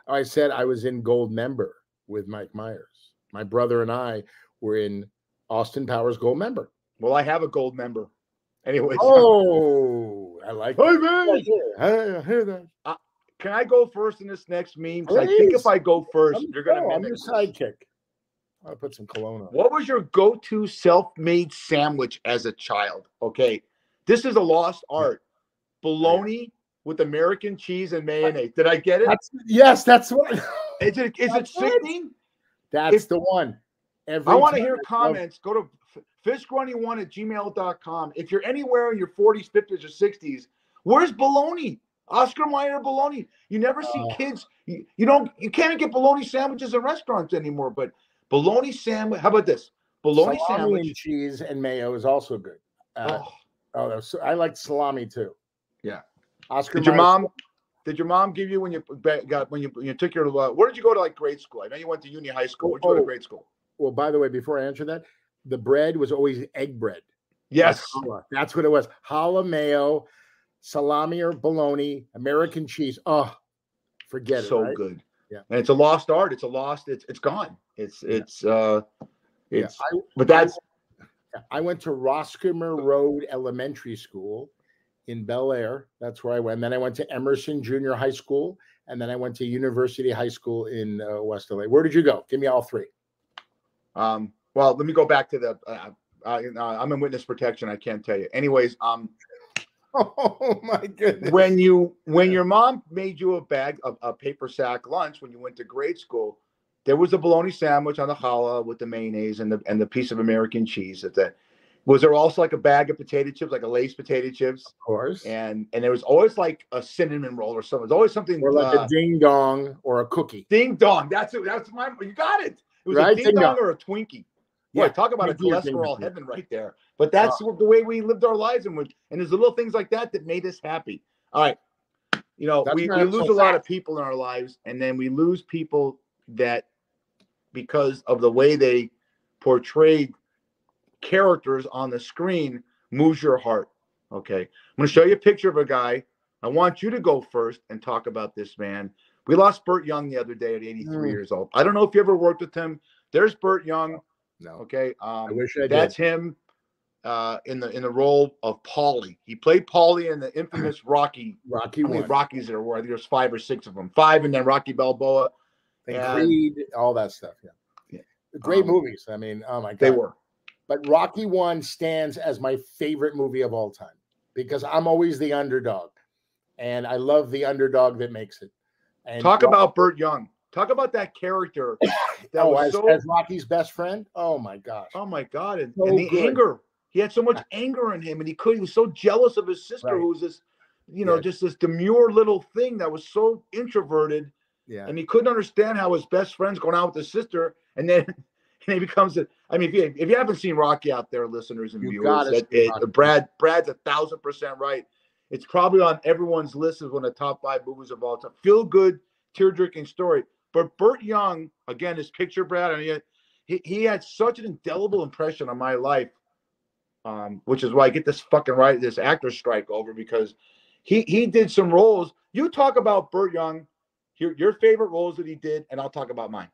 [0.08, 1.70] I said I was in Goldmember
[2.08, 3.12] with Mike Myers.
[3.34, 4.24] My brother and I
[4.62, 5.06] were in
[5.50, 6.68] Austin Powers Goldmember.
[7.00, 8.10] Well, I have a gold member.
[8.66, 10.76] Anyways, Oh, I like.
[10.78, 11.02] Hey, that.
[11.02, 11.44] man!
[11.78, 12.68] Hey, I hear that.
[12.86, 12.96] Uh,
[13.40, 15.06] can I go first in this next meme?
[15.06, 17.76] 'Cause I think if I go 1st I'm, you're gonna I'm your sidekick.
[18.66, 19.48] I'll put some cologne on.
[19.48, 23.08] What was your go-to self-made sandwich as a child?
[23.22, 23.62] Okay,
[24.06, 24.96] this is a lost hmm.
[24.96, 25.24] art.
[25.82, 26.52] Bologna
[26.88, 28.54] with American cheese and mayonnaise.
[28.56, 29.08] Did I get it?
[29.10, 30.32] That's, yes, that's what.
[30.80, 32.12] Is it is it That's sickening?
[32.72, 33.60] That's If- the one.
[34.08, 35.38] Every I want to hear comments.
[35.38, 35.70] Go to
[36.26, 38.14] fishgrunny1 at gmail.com.
[38.16, 40.48] If you're anywhere in your 40s, 50s, or 60s,
[40.84, 41.82] where's bologna?
[42.08, 43.28] Oscar Mayer bologna.
[43.50, 44.16] You never see Oh.
[44.16, 44.48] kids.
[44.66, 45.30] You, you don't.
[45.38, 47.70] You can't get bologna sandwiches in restaurants anymore.
[47.70, 47.92] But
[48.30, 49.20] bologna sandwich.
[49.20, 49.72] How about this?
[50.04, 50.96] Bologna salami and sandwich.
[50.96, 52.60] cheese and mayo is also good.
[52.96, 53.32] Uh, Oh,
[53.74, 55.36] oh, that's- I like salami too.
[55.84, 56.00] Yeah.
[56.50, 56.80] Oscar.
[56.80, 57.28] did your mom?
[57.86, 58.84] Did your mom give you when you
[59.28, 60.28] got when you when you took your?
[60.28, 61.62] Uh, where did you go to like grade school?
[61.64, 62.72] I know you went to Union High School.
[62.72, 63.06] Where'd you go to Oh.
[63.06, 63.48] grade school?
[63.78, 65.04] Well, by the way, before I answer that,
[65.46, 67.02] the bread was always egg bread.
[67.50, 67.86] Yes.
[68.32, 68.90] That's what it was.
[69.08, 70.08] Challah mayo,
[70.62, 73.00] salami or bologna, American cheese.
[73.06, 73.34] Oh,
[74.10, 74.48] forget it.
[74.48, 74.76] so right?
[74.76, 75.02] good.
[75.30, 75.40] Yeah.
[75.50, 76.34] And it's a lost art.
[76.34, 76.90] It's a lost.
[76.90, 77.56] It's it's gone.
[77.78, 78.16] It's Yeah.
[78.16, 78.82] it's uh,
[79.50, 79.78] Yeah, it's.
[79.80, 80.58] I, But that's
[81.52, 84.50] I went to Roscomare Road Elementary School
[85.08, 85.88] in Bel Air.
[86.00, 86.62] That's where I went.
[86.62, 90.30] then I went to Emerson Junior High School, and then I went to University High
[90.30, 91.64] School in uh, West LA.
[91.64, 92.26] Where did you go?
[92.30, 92.88] Give me all three.
[93.96, 94.34] um.
[94.54, 95.60] Well, let me go back to the.
[95.68, 95.92] Uh,
[96.26, 97.70] uh, I'm in witness protection.
[97.70, 98.28] I can't tell you.
[98.34, 99.10] Anyways, um,
[99.94, 101.32] Oh my goodness!
[101.32, 105.32] when you when your mom made you a bag of a paper sack lunch when
[105.32, 106.40] you went to grade school,
[106.86, 109.88] there was a bologna sandwich on the challah with the mayonnaise and the and the
[109.88, 111.04] piece of American cheese.
[111.04, 111.34] At the
[111.88, 114.78] was there also like a bag of potato chips, like a Lay's potato chips, of
[114.86, 117.88] course, and and there was always like a cinnamon roll or something.
[117.88, 118.42] There's always something.
[118.44, 120.46] or like uh, a ding dong or a cookie.
[120.50, 121.08] Ding dong.
[121.10, 121.46] That's it.
[121.46, 121.90] That's my.
[122.02, 122.62] You got it.
[122.86, 123.58] It was Right, a ding ding dong dong.
[123.62, 124.26] or a Twinkie.
[124.74, 126.76] Yeah, talk about a Twinkie or ding cholesterol heaven right there.
[126.98, 129.74] But that's what- the way we lived our lives, and and there's the little things
[129.74, 131.02] like that that made us happy.
[131.32, 131.58] All right,
[132.38, 134.82] you know, That's we, we lose so a lot of people in our lives, and
[134.82, 136.68] then we lose people that
[137.54, 138.92] because of the way they
[139.40, 140.14] portrayed
[141.02, 143.70] characters on the screen moves your heart.
[144.12, 146.04] Okay, I'm going to show you a picture of a guy.
[146.44, 148.90] I want you to go first and talk about this man.
[149.26, 151.12] We lost Burt Young the other day at 83 Mm.
[151.12, 151.50] years old.
[151.54, 152.80] I don't know if you ever worked with him.
[153.12, 154.00] There's Burt Young.
[154.40, 155.72] No, Okay, I um, wish I did.
[155.72, 156.36] that's him
[157.04, 159.18] uh, in the in the role of Paulie.
[159.26, 161.38] He played Paulie in the infamous Rocky.
[161.50, 162.76] Rocky How many one, Rockies there were?
[162.76, 163.90] I think there's five or six of them.
[163.96, 165.30] Five, and then Rocky Balboa.
[165.88, 167.34] and and- Creed, all that stuff.
[167.44, 167.50] Yeah,
[167.90, 168.02] Yeah.
[168.40, 169.06] great Um, movies.
[169.10, 170.14] I mean, oh my god, They were.
[170.68, 173.96] But Rocky One stands as my favorite movie of all time
[174.34, 175.90] because I'm always the underdog,
[176.58, 178.52] and I love the underdog that makes it.
[179.06, 180.30] And Talk Ro- about Burt Young.
[180.52, 181.78] Talk about that character.
[182.34, 182.90] That oh, was as, so.
[182.90, 184.08] as Rocky's best friend.
[184.16, 185.60] Oh my gosh, oh my god!
[185.60, 186.30] And, so and the good.
[186.30, 186.62] anger.
[186.90, 188.56] He had so much anger in him, and he could.
[188.56, 189.98] He was so jealous of his sister, Right.
[190.02, 190.42] who was this,
[190.92, 191.22] you know, Yeah.
[191.22, 194.32] just this demure little thing that was so introverted.
[194.68, 197.88] yeah, and he couldn't understand how his best friend's going out with his sister, and
[197.88, 198.08] then
[198.68, 199.28] and he becomes a.
[199.50, 202.30] I mean, if you if you haven't seen Rocky out there, listeners and You viewers,
[202.30, 204.86] that, it- Brad Brad's a thousand percent right.
[205.30, 208.32] It's probably on everyone's list as one of the top five movies of all time.
[208.44, 209.00] Feel good,
[209.36, 210.24] tear jerking story.
[210.54, 212.72] But Burt Young, again, his picture, Brad.
[212.72, 213.02] I mean,
[213.46, 216.10] he he had such an indelible impression on my life,
[217.06, 220.36] um, which is why I get this fucking right this actor strike over because
[220.84, 222.14] he he did some roles.
[222.34, 223.68] You talk about Burt Young,
[224.18, 226.50] your your favorite roles that he did, and I'll talk about mine.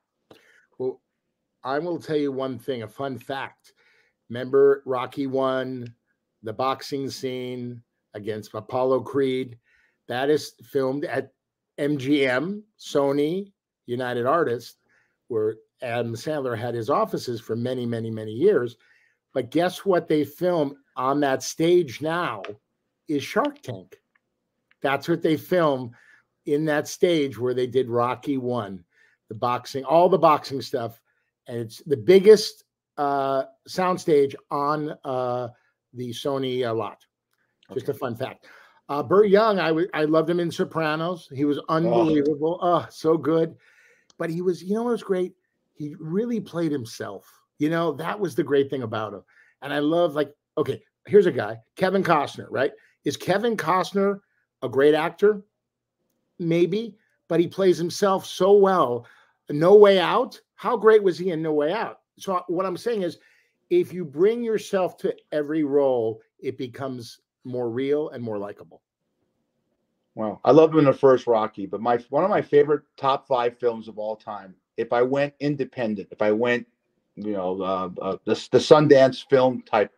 [0.77, 0.99] well,
[1.63, 3.73] I will tell you one thing, a fun fact.
[4.29, 5.93] Remember Rocky One,
[6.41, 7.81] the boxing scene
[8.13, 9.57] against Apollo Creed?
[10.07, 11.31] That is filmed at
[11.79, 13.51] MGM, Sony,
[13.85, 14.77] United Artists,
[15.27, 18.77] where Adam Sandler had his offices for many, many, many years.
[19.33, 22.43] But guess what they film on that stage now
[23.07, 23.97] is Shark Tank.
[24.81, 25.91] That's what they film
[26.45, 28.83] in that stage where they did Rocky One,
[29.29, 30.99] the boxing, all the boxing stuff.
[31.47, 32.63] And it's the biggest
[32.97, 35.49] uh, soundstage on uh,
[35.93, 36.99] the Sony uh, lot.
[37.73, 38.45] Just a fun fact.
[38.89, 41.29] Uh, Burt Young, I, w- I loved him in Sopranos.
[41.33, 42.59] He was unbelievable.
[42.61, 42.85] Oh.
[42.89, 43.55] so good.
[44.17, 45.33] But he was, you know what was great?
[45.73, 47.25] He really played himself.
[47.57, 49.23] You know, that was the great thing about him.
[49.61, 52.71] And I love, like, okay, here's a guy, Kevin Costner, right?
[53.05, 54.19] Is Kevin Costner
[54.61, 55.43] a great actor?
[56.39, 56.97] Maybe,
[57.29, 59.07] but he plays himself so well.
[59.53, 61.99] No Way Out, how great was he in No Way Out?
[62.17, 63.19] So, what I'm saying is,
[63.69, 68.81] if you bring yourself to every role, it becomes more real and more likable.
[70.15, 73.27] Wow, I loved him in the first Rocky, but my one of my favorite top
[73.27, 74.53] five films of all time.
[74.77, 76.67] If I went independent, if I went,
[77.15, 79.91] you know, uh, uh, the the Sundance film type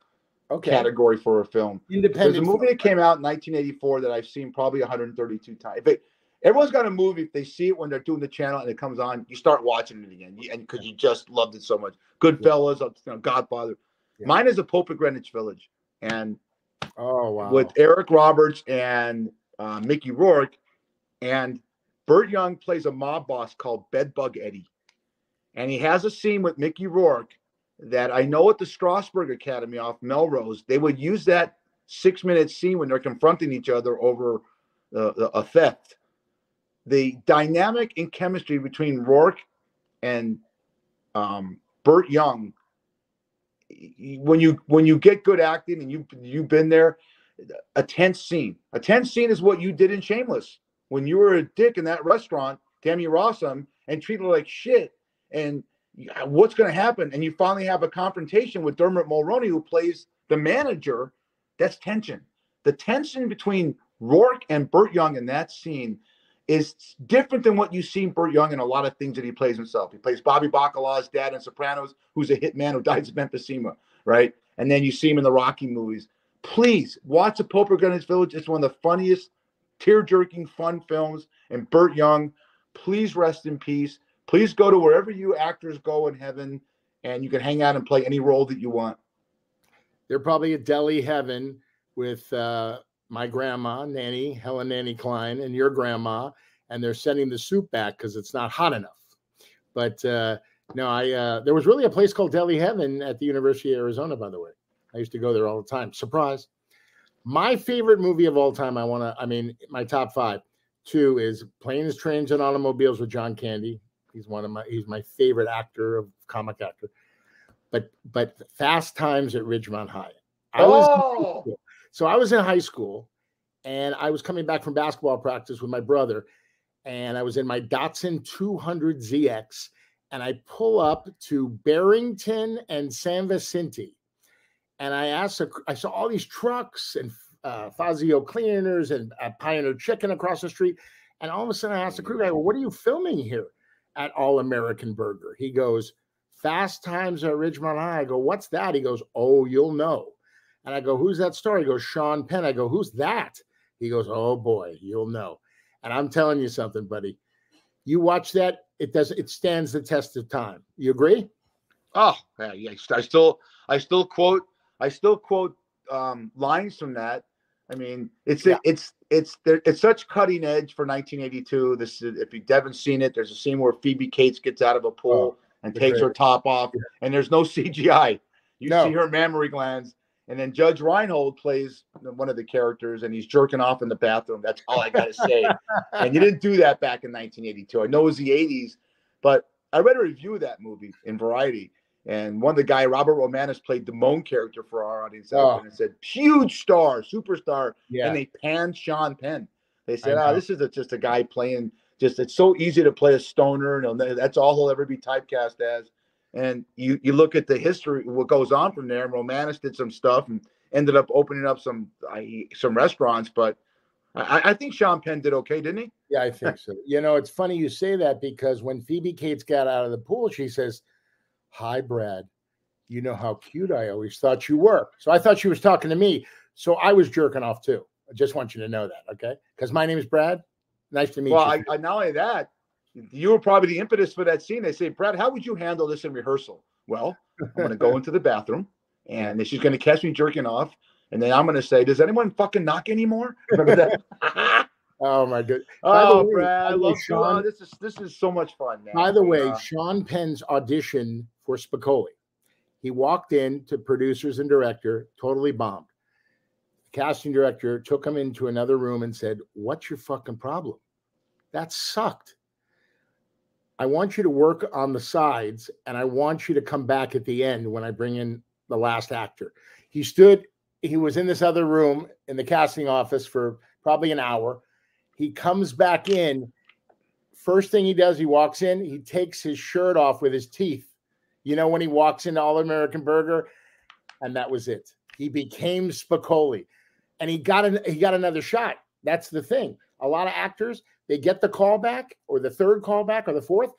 [0.50, 0.72] okay.
[0.72, 2.34] category for a film, independent.
[2.34, 5.80] There's a movie that came out in 1984 that I've seen probably 132 times.
[5.80, 6.04] If it,
[6.46, 8.78] everyone's got a movie, if they see it when they're doing the channel and it
[8.78, 11.96] comes on, you start watching it again, and because you just loved it so much.
[12.22, 12.88] Goodfellas, yeah.
[13.06, 13.78] you know, Godfather.
[14.20, 14.28] Yeah.
[14.28, 15.70] Mine is a Pope of Greenwich Village,
[16.02, 16.40] and
[16.98, 17.52] Oh wow!
[17.52, 19.30] With Eric Roberts and
[19.60, 20.58] uh, Mickey Rourke,
[21.22, 21.60] and
[22.06, 24.70] Burt Young plays a mob boss called Bedbug Eddie,
[25.56, 27.34] and he has a scene with Mickey Rourke
[27.80, 32.50] that I know at the Strasberg Academy off Melrose they would use that six minute
[32.50, 34.42] scene when they're confronting each other over
[34.96, 35.98] uh, a theft.
[36.86, 39.40] The dynamic and chemistry between Rourke
[40.04, 40.38] and
[41.16, 42.54] um, Burt Young
[44.20, 46.98] when you when you get good acting and you you've been there,
[47.76, 48.56] a tense scene.
[48.74, 50.60] A tense scene is what you did in Shameless
[50.90, 54.94] when you were a dick in that restaurant, Tammy Rossum, and treated like shit.
[55.32, 55.64] And
[56.26, 57.12] what's going to happen?
[57.14, 61.12] And you finally have a confrontation with Dermot Mulroney, who plays the manager.
[61.58, 62.22] That's tension.
[62.64, 66.00] The tension between Rourke and Burt Young in that scene
[66.48, 69.32] is different than what you see Burt Young in a lot of things that he
[69.32, 69.92] plays himself.
[69.92, 73.76] He plays Bobby Bacala's dad in Sopranos, who's a hitman who dies of emphysema,
[74.06, 74.34] right?
[74.58, 76.08] And then you see him in the Rocky movies.
[76.44, 78.36] Please watch The Pope Greenwich Village.
[78.36, 79.32] It's one of the funniest,
[79.80, 81.28] tear-jerking, fun films.
[81.50, 82.32] And Burt Young,
[82.76, 83.98] please rest in peace.
[84.28, 86.62] Please go to wherever you actors go in heaven,
[87.04, 88.98] and you can hang out and play any role that you want.
[90.08, 91.60] They're probably at Deli Heaven
[91.96, 92.80] with uh,
[93.10, 96.32] my grandma, Nanny, Helen Nanny Klein, and your grandma,
[96.70, 98.92] and they're sending the soup back because it's not hot enough.
[99.74, 100.38] But uh,
[100.74, 103.80] no, I uh, there was really a place called Deli Heaven at the University of
[103.80, 104.52] Arizona, by the way.
[104.94, 105.94] I used to go there all the time.
[105.94, 106.48] Surprise.
[107.26, 110.42] My favorite movie of all time, I want to, I mean, my top five,
[110.86, 113.82] two is Planes, Trains, and Automobiles with John Candy.
[114.14, 116.90] He's one of my, he's my favorite actor of comic actor.
[117.72, 120.12] But, but Fast Times at Ridgemont High.
[120.54, 121.58] I oh.
[121.96, 123.10] So I was in high school
[123.64, 126.26] and I was coming back from basketball practice with my brother,
[126.84, 129.70] and I was in my Datsun 200 ZX,
[130.12, 133.96] and I pull up to Barrington and San Vicente,
[134.80, 137.14] and I asked, I saw all these trucks and
[137.46, 140.76] uh, Fazio cleaners and uh, Pioneer Chicken across the street,
[141.22, 143.20] and all of a sudden I asked the crew guy, "Well, what are you filming
[143.20, 143.48] here
[143.96, 145.94] at All American Burger?" He goes,
[146.34, 150.15] "Fast Times at Ridgemont High." I go, "What's that?" He goes, "Oh, you'll know."
[150.66, 151.58] And I go, Who's that star?
[151.60, 152.46] He goes, Sean Penn.
[152.46, 153.40] I go, Who's that?
[153.80, 155.40] He goes, Oh boy, you'll know.
[155.84, 157.18] And I'm telling you something, buddy.
[157.86, 160.64] You watch that, it does it stands the test of time.
[160.78, 161.30] You agree?
[161.94, 162.72] Oh, yeah.
[162.92, 163.40] I still
[163.70, 164.44] I still quote
[164.80, 165.56] I still quote
[165.92, 167.24] um, lines from that.
[167.72, 168.58] I mean, it's yeah.
[168.64, 171.78] it's it's it's such cutting edge for 1982.
[171.78, 174.76] This is if you haven't seen it, there's a scene where Phoebe Cates gets out
[174.76, 176.08] of a pool oh, and takes great.
[176.08, 176.82] her top off, yeah.
[177.02, 178.20] and there's no CGI.
[178.60, 178.86] You no.
[178.86, 179.96] see her mammary glands,
[180.28, 183.96] and then Judge Reinhold plays one of the characters, and he's jerking off in the
[183.96, 184.42] bathroom.
[184.44, 185.46] That's all I got to say.
[185.94, 187.82] and you didn't do that back in 1982.
[187.82, 188.78] I know it was the 80s,
[189.22, 191.72] but I read a review of that movie in Variety,
[192.08, 195.60] and one of the guy, Robert Romanus, played the Moan character for our audience, oh.
[195.60, 198.08] and said huge star, superstar, yeah.
[198.08, 199.48] and they panned Sean Penn.
[199.86, 201.72] They said, "Ah, oh, this is a, just a guy playing.
[202.00, 205.62] Just it's so easy to play a stoner, and that's all he'll ever be typecast
[205.62, 205.92] as."
[206.36, 209.06] And you you look at the history, what goes on from there.
[209.06, 210.42] And Romanus did some stuff and
[210.74, 211.88] ended up opening up some
[212.54, 213.30] some restaurants.
[213.34, 213.58] But
[214.16, 215.92] I, I think Sean Penn did okay, didn't he?
[216.10, 216.76] Yeah, I think so.
[216.86, 219.98] You know, it's funny you say that because when Phoebe Cates got out of the
[219.98, 220.82] pool, she says,
[221.50, 222.26] Hi, Brad.
[222.88, 224.90] You know how cute I always thought you were.
[225.00, 226.26] So I thought she was talking to me.
[226.54, 227.86] So I was jerking off too.
[228.10, 229.36] I just want you to know that, okay?
[229.56, 230.44] Because my name is Brad.
[230.92, 231.64] Nice to meet well, you.
[231.70, 232.52] I, not only that,
[232.96, 234.64] you were probably the impetus for that scene.
[234.64, 236.64] They say, Brad, how would you handle this in rehearsal?
[236.88, 238.68] Well, I'm going to go into the bathroom
[239.08, 240.76] and she's going to catch me jerking off.
[241.12, 243.36] And then I'm going to say, Does anyone fucking knock anymore?
[245.02, 245.64] Oh, my good.
[245.84, 247.44] Oh, way, Brad, I love Sean.
[247.44, 248.96] This is, this is so much fun, man.
[248.96, 252.14] By the way, uh, Sean Penn's audition for Spicoli,
[252.82, 255.88] he walked in to producers and director, totally bombed.
[256.86, 260.78] The casting director took him into another room and said, What's your fucking problem?
[261.52, 262.36] That sucked.
[263.78, 267.16] I want you to work on the sides and I want you to come back
[267.16, 269.54] at the end when I bring in the last actor.
[269.90, 270.46] He stood,
[270.82, 274.62] he was in this other room in the casting office for probably an hour.
[275.18, 276.52] He comes back in.
[277.36, 280.88] First thing he does, he walks in, he takes his shirt off with his teeth.
[281.44, 283.50] You know, when he walks into All American Burger,
[284.22, 284.90] and that was it.
[285.18, 286.66] He became Spicoli,
[287.20, 288.78] and he got an, he got another shot.
[289.04, 289.78] That's the thing.
[290.02, 293.34] A lot of actors they get the call back or the third call back or
[293.34, 293.72] the fourth,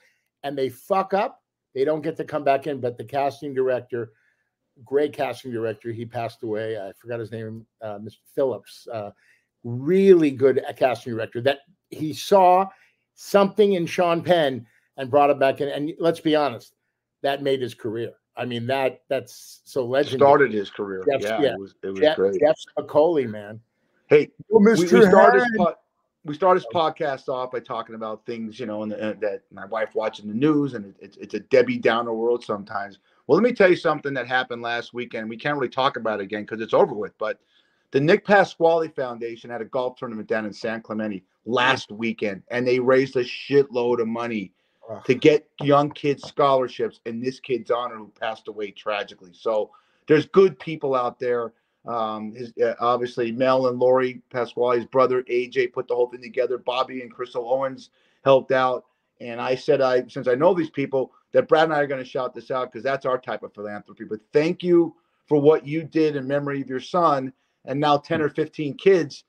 [0.42, 1.42] and they fuck up.
[1.74, 2.80] They don't get to come back in.
[2.80, 4.12] But the casting director,
[4.84, 6.78] great casting director, he passed away.
[6.78, 8.18] I forgot his name, uh, Mr.
[8.34, 8.86] Phillips.
[8.92, 9.10] Uh,
[9.64, 11.60] really good casting director that
[11.90, 12.66] he saw
[13.14, 14.66] something in Sean Penn
[14.96, 15.68] and brought it back in.
[15.68, 16.74] And let's be honest,
[17.22, 18.12] that made his career.
[18.36, 20.18] I mean, that that's so legendary.
[20.18, 21.02] Started his career.
[21.08, 22.38] Yeah, yeah, it was, it was Jeff, great.
[22.38, 23.60] Jeff Spicoli, man.
[24.08, 24.92] Hey, well, Mr.
[24.92, 25.42] We, we started,
[26.26, 29.64] we start this podcast off by talking about things, you know, and, uh, that my
[29.66, 32.98] wife watching the news, and it's it's a Debbie Downer world sometimes.
[33.26, 35.28] Well, let me tell you something that happened last weekend.
[35.28, 37.16] We can't really talk about it again because it's over with.
[37.18, 37.40] But
[37.92, 42.66] the Nick Pasquale Foundation had a golf tournament down in San Clemente last weekend, and
[42.66, 44.52] they raised a shitload of money
[45.04, 49.30] to get young kids scholarships in this kid's honor who passed away tragically.
[49.32, 49.70] So
[50.06, 51.52] there's good people out there.
[51.86, 56.58] Um, his uh, obviously Mel and Lori Pasquale's brother AJ put the whole thing together.
[56.58, 57.90] Bobby and Crystal Owens
[58.24, 58.86] helped out,
[59.20, 62.02] and I said I since I know these people that Brad and I are going
[62.02, 64.04] to shout this out because that's our type of philanthropy.
[64.04, 67.32] But thank you for what you did in memory of your son,
[67.64, 69.24] and now ten or fifteen kids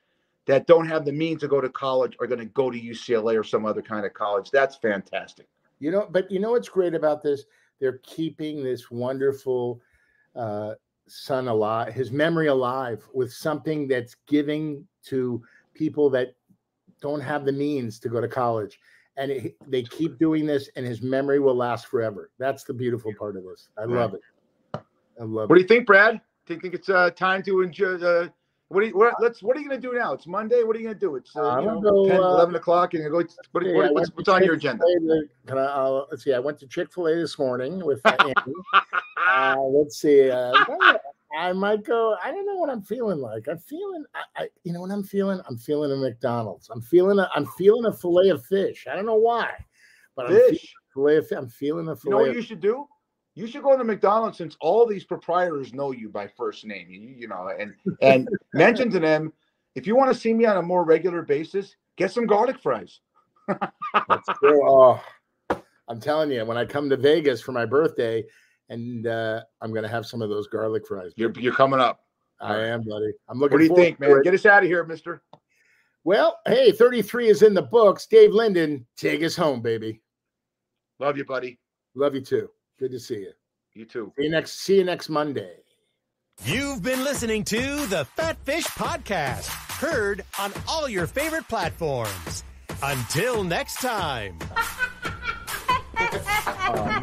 [0.48, 3.40] that don't have the means to go to college are going to go to UCLA
[3.40, 4.50] or some other kind of college.
[4.50, 5.48] That's fantastic.
[5.80, 7.44] You know, but you know what's great about this?
[7.80, 9.80] They're keeping this wonderful.
[10.36, 10.74] Uh,
[11.08, 15.42] son alive, his memory alive with something that's giving to
[15.74, 16.36] people that
[17.02, 18.80] don't have the means to go to college.
[19.18, 22.30] And it, they keep doing this, and his memory will last forever.
[22.38, 23.70] That's the beautiful part of this.
[23.78, 24.22] I love it.
[24.76, 25.50] I love what it.
[25.50, 26.22] What do you think, Brad?
[26.46, 27.96] Do you think it's uh, time to enjoy?
[27.96, 28.28] Uh,
[28.70, 30.14] what are you, what, let's, what are you going to do now?
[30.14, 30.64] It's Monday.
[30.64, 31.16] What are you going to do?
[31.16, 33.24] It's uh, you know, go, 10, uh, 11 o'clock, and go.
[33.52, 34.84] What, yeah, what, what's, what's on your agenda?
[35.48, 36.34] Can I, uh, let's see.
[36.34, 38.34] I went to Chick Fil A this morning with Andy.
[39.28, 40.30] Uh, let's see.
[40.30, 40.54] Uh,
[41.38, 42.16] I might go.
[42.24, 43.48] I don't know what I'm feeling like.
[43.48, 44.06] I'm feeling.
[44.16, 45.42] I, I, you know what I'm feeling.
[45.48, 46.70] I'm feeling a McDonald's.
[46.70, 47.30] I'm feeling a.
[47.36, 48.88] I'm feeling a fillet of fish.
[48.90, 49.52] I don't know why,
[50.16, 50.74] but fish.
[50.96, 51.28] I'm fillet of.
[51.36, 52.06] I'm feeling a fillet.
[52.06, 52.88] You know what you should do?
[53.36, 56.88] You should go to McDonald's since all these proprietors know you by first name.
[56.90, 59.34] You, you know, and and mention to them
[59.76, 63.00] if you want to see me on a more regular basis, get some garlic fries.
[63.48, 64.68] That's true.
[64.68, 65.00] Oh,
[65.88, 68.24] I'm telling you, when I come to Vegas for my birthday,
[68.70, 71.12] and uh, I'm gonna have some of those garlic fries.
[71.16, 72.02] You're you're coming up.
[72.40, 73.14] I am, buddy.
[73.28, 73.56] I'm looking.
[73.56, 74.22] What do you think, man?
[74.24, 75.24] Get us out of here, Mister.
[76.04, 78.08] Well, hey, 33 is in the books.
[78.08, 80.02] Dave Linden, take us home, baby.
[81.00, 81.60] Love you, buddy.
[81.96, 82.50] Love you too.
[82.80, 83.32] Good to see you.
[83.74, 84.14] You too.
[84.18, 84.62] See you next.
[84.62, 85.58] See you next Monday.
[86.46, 89.48] You've been listening to the Fat Fish Podcast,
[89.80, 92.44] heard on all your favorite platforms.
[92.84, 94.38] Until next time.
[96.00, 96.98] oh,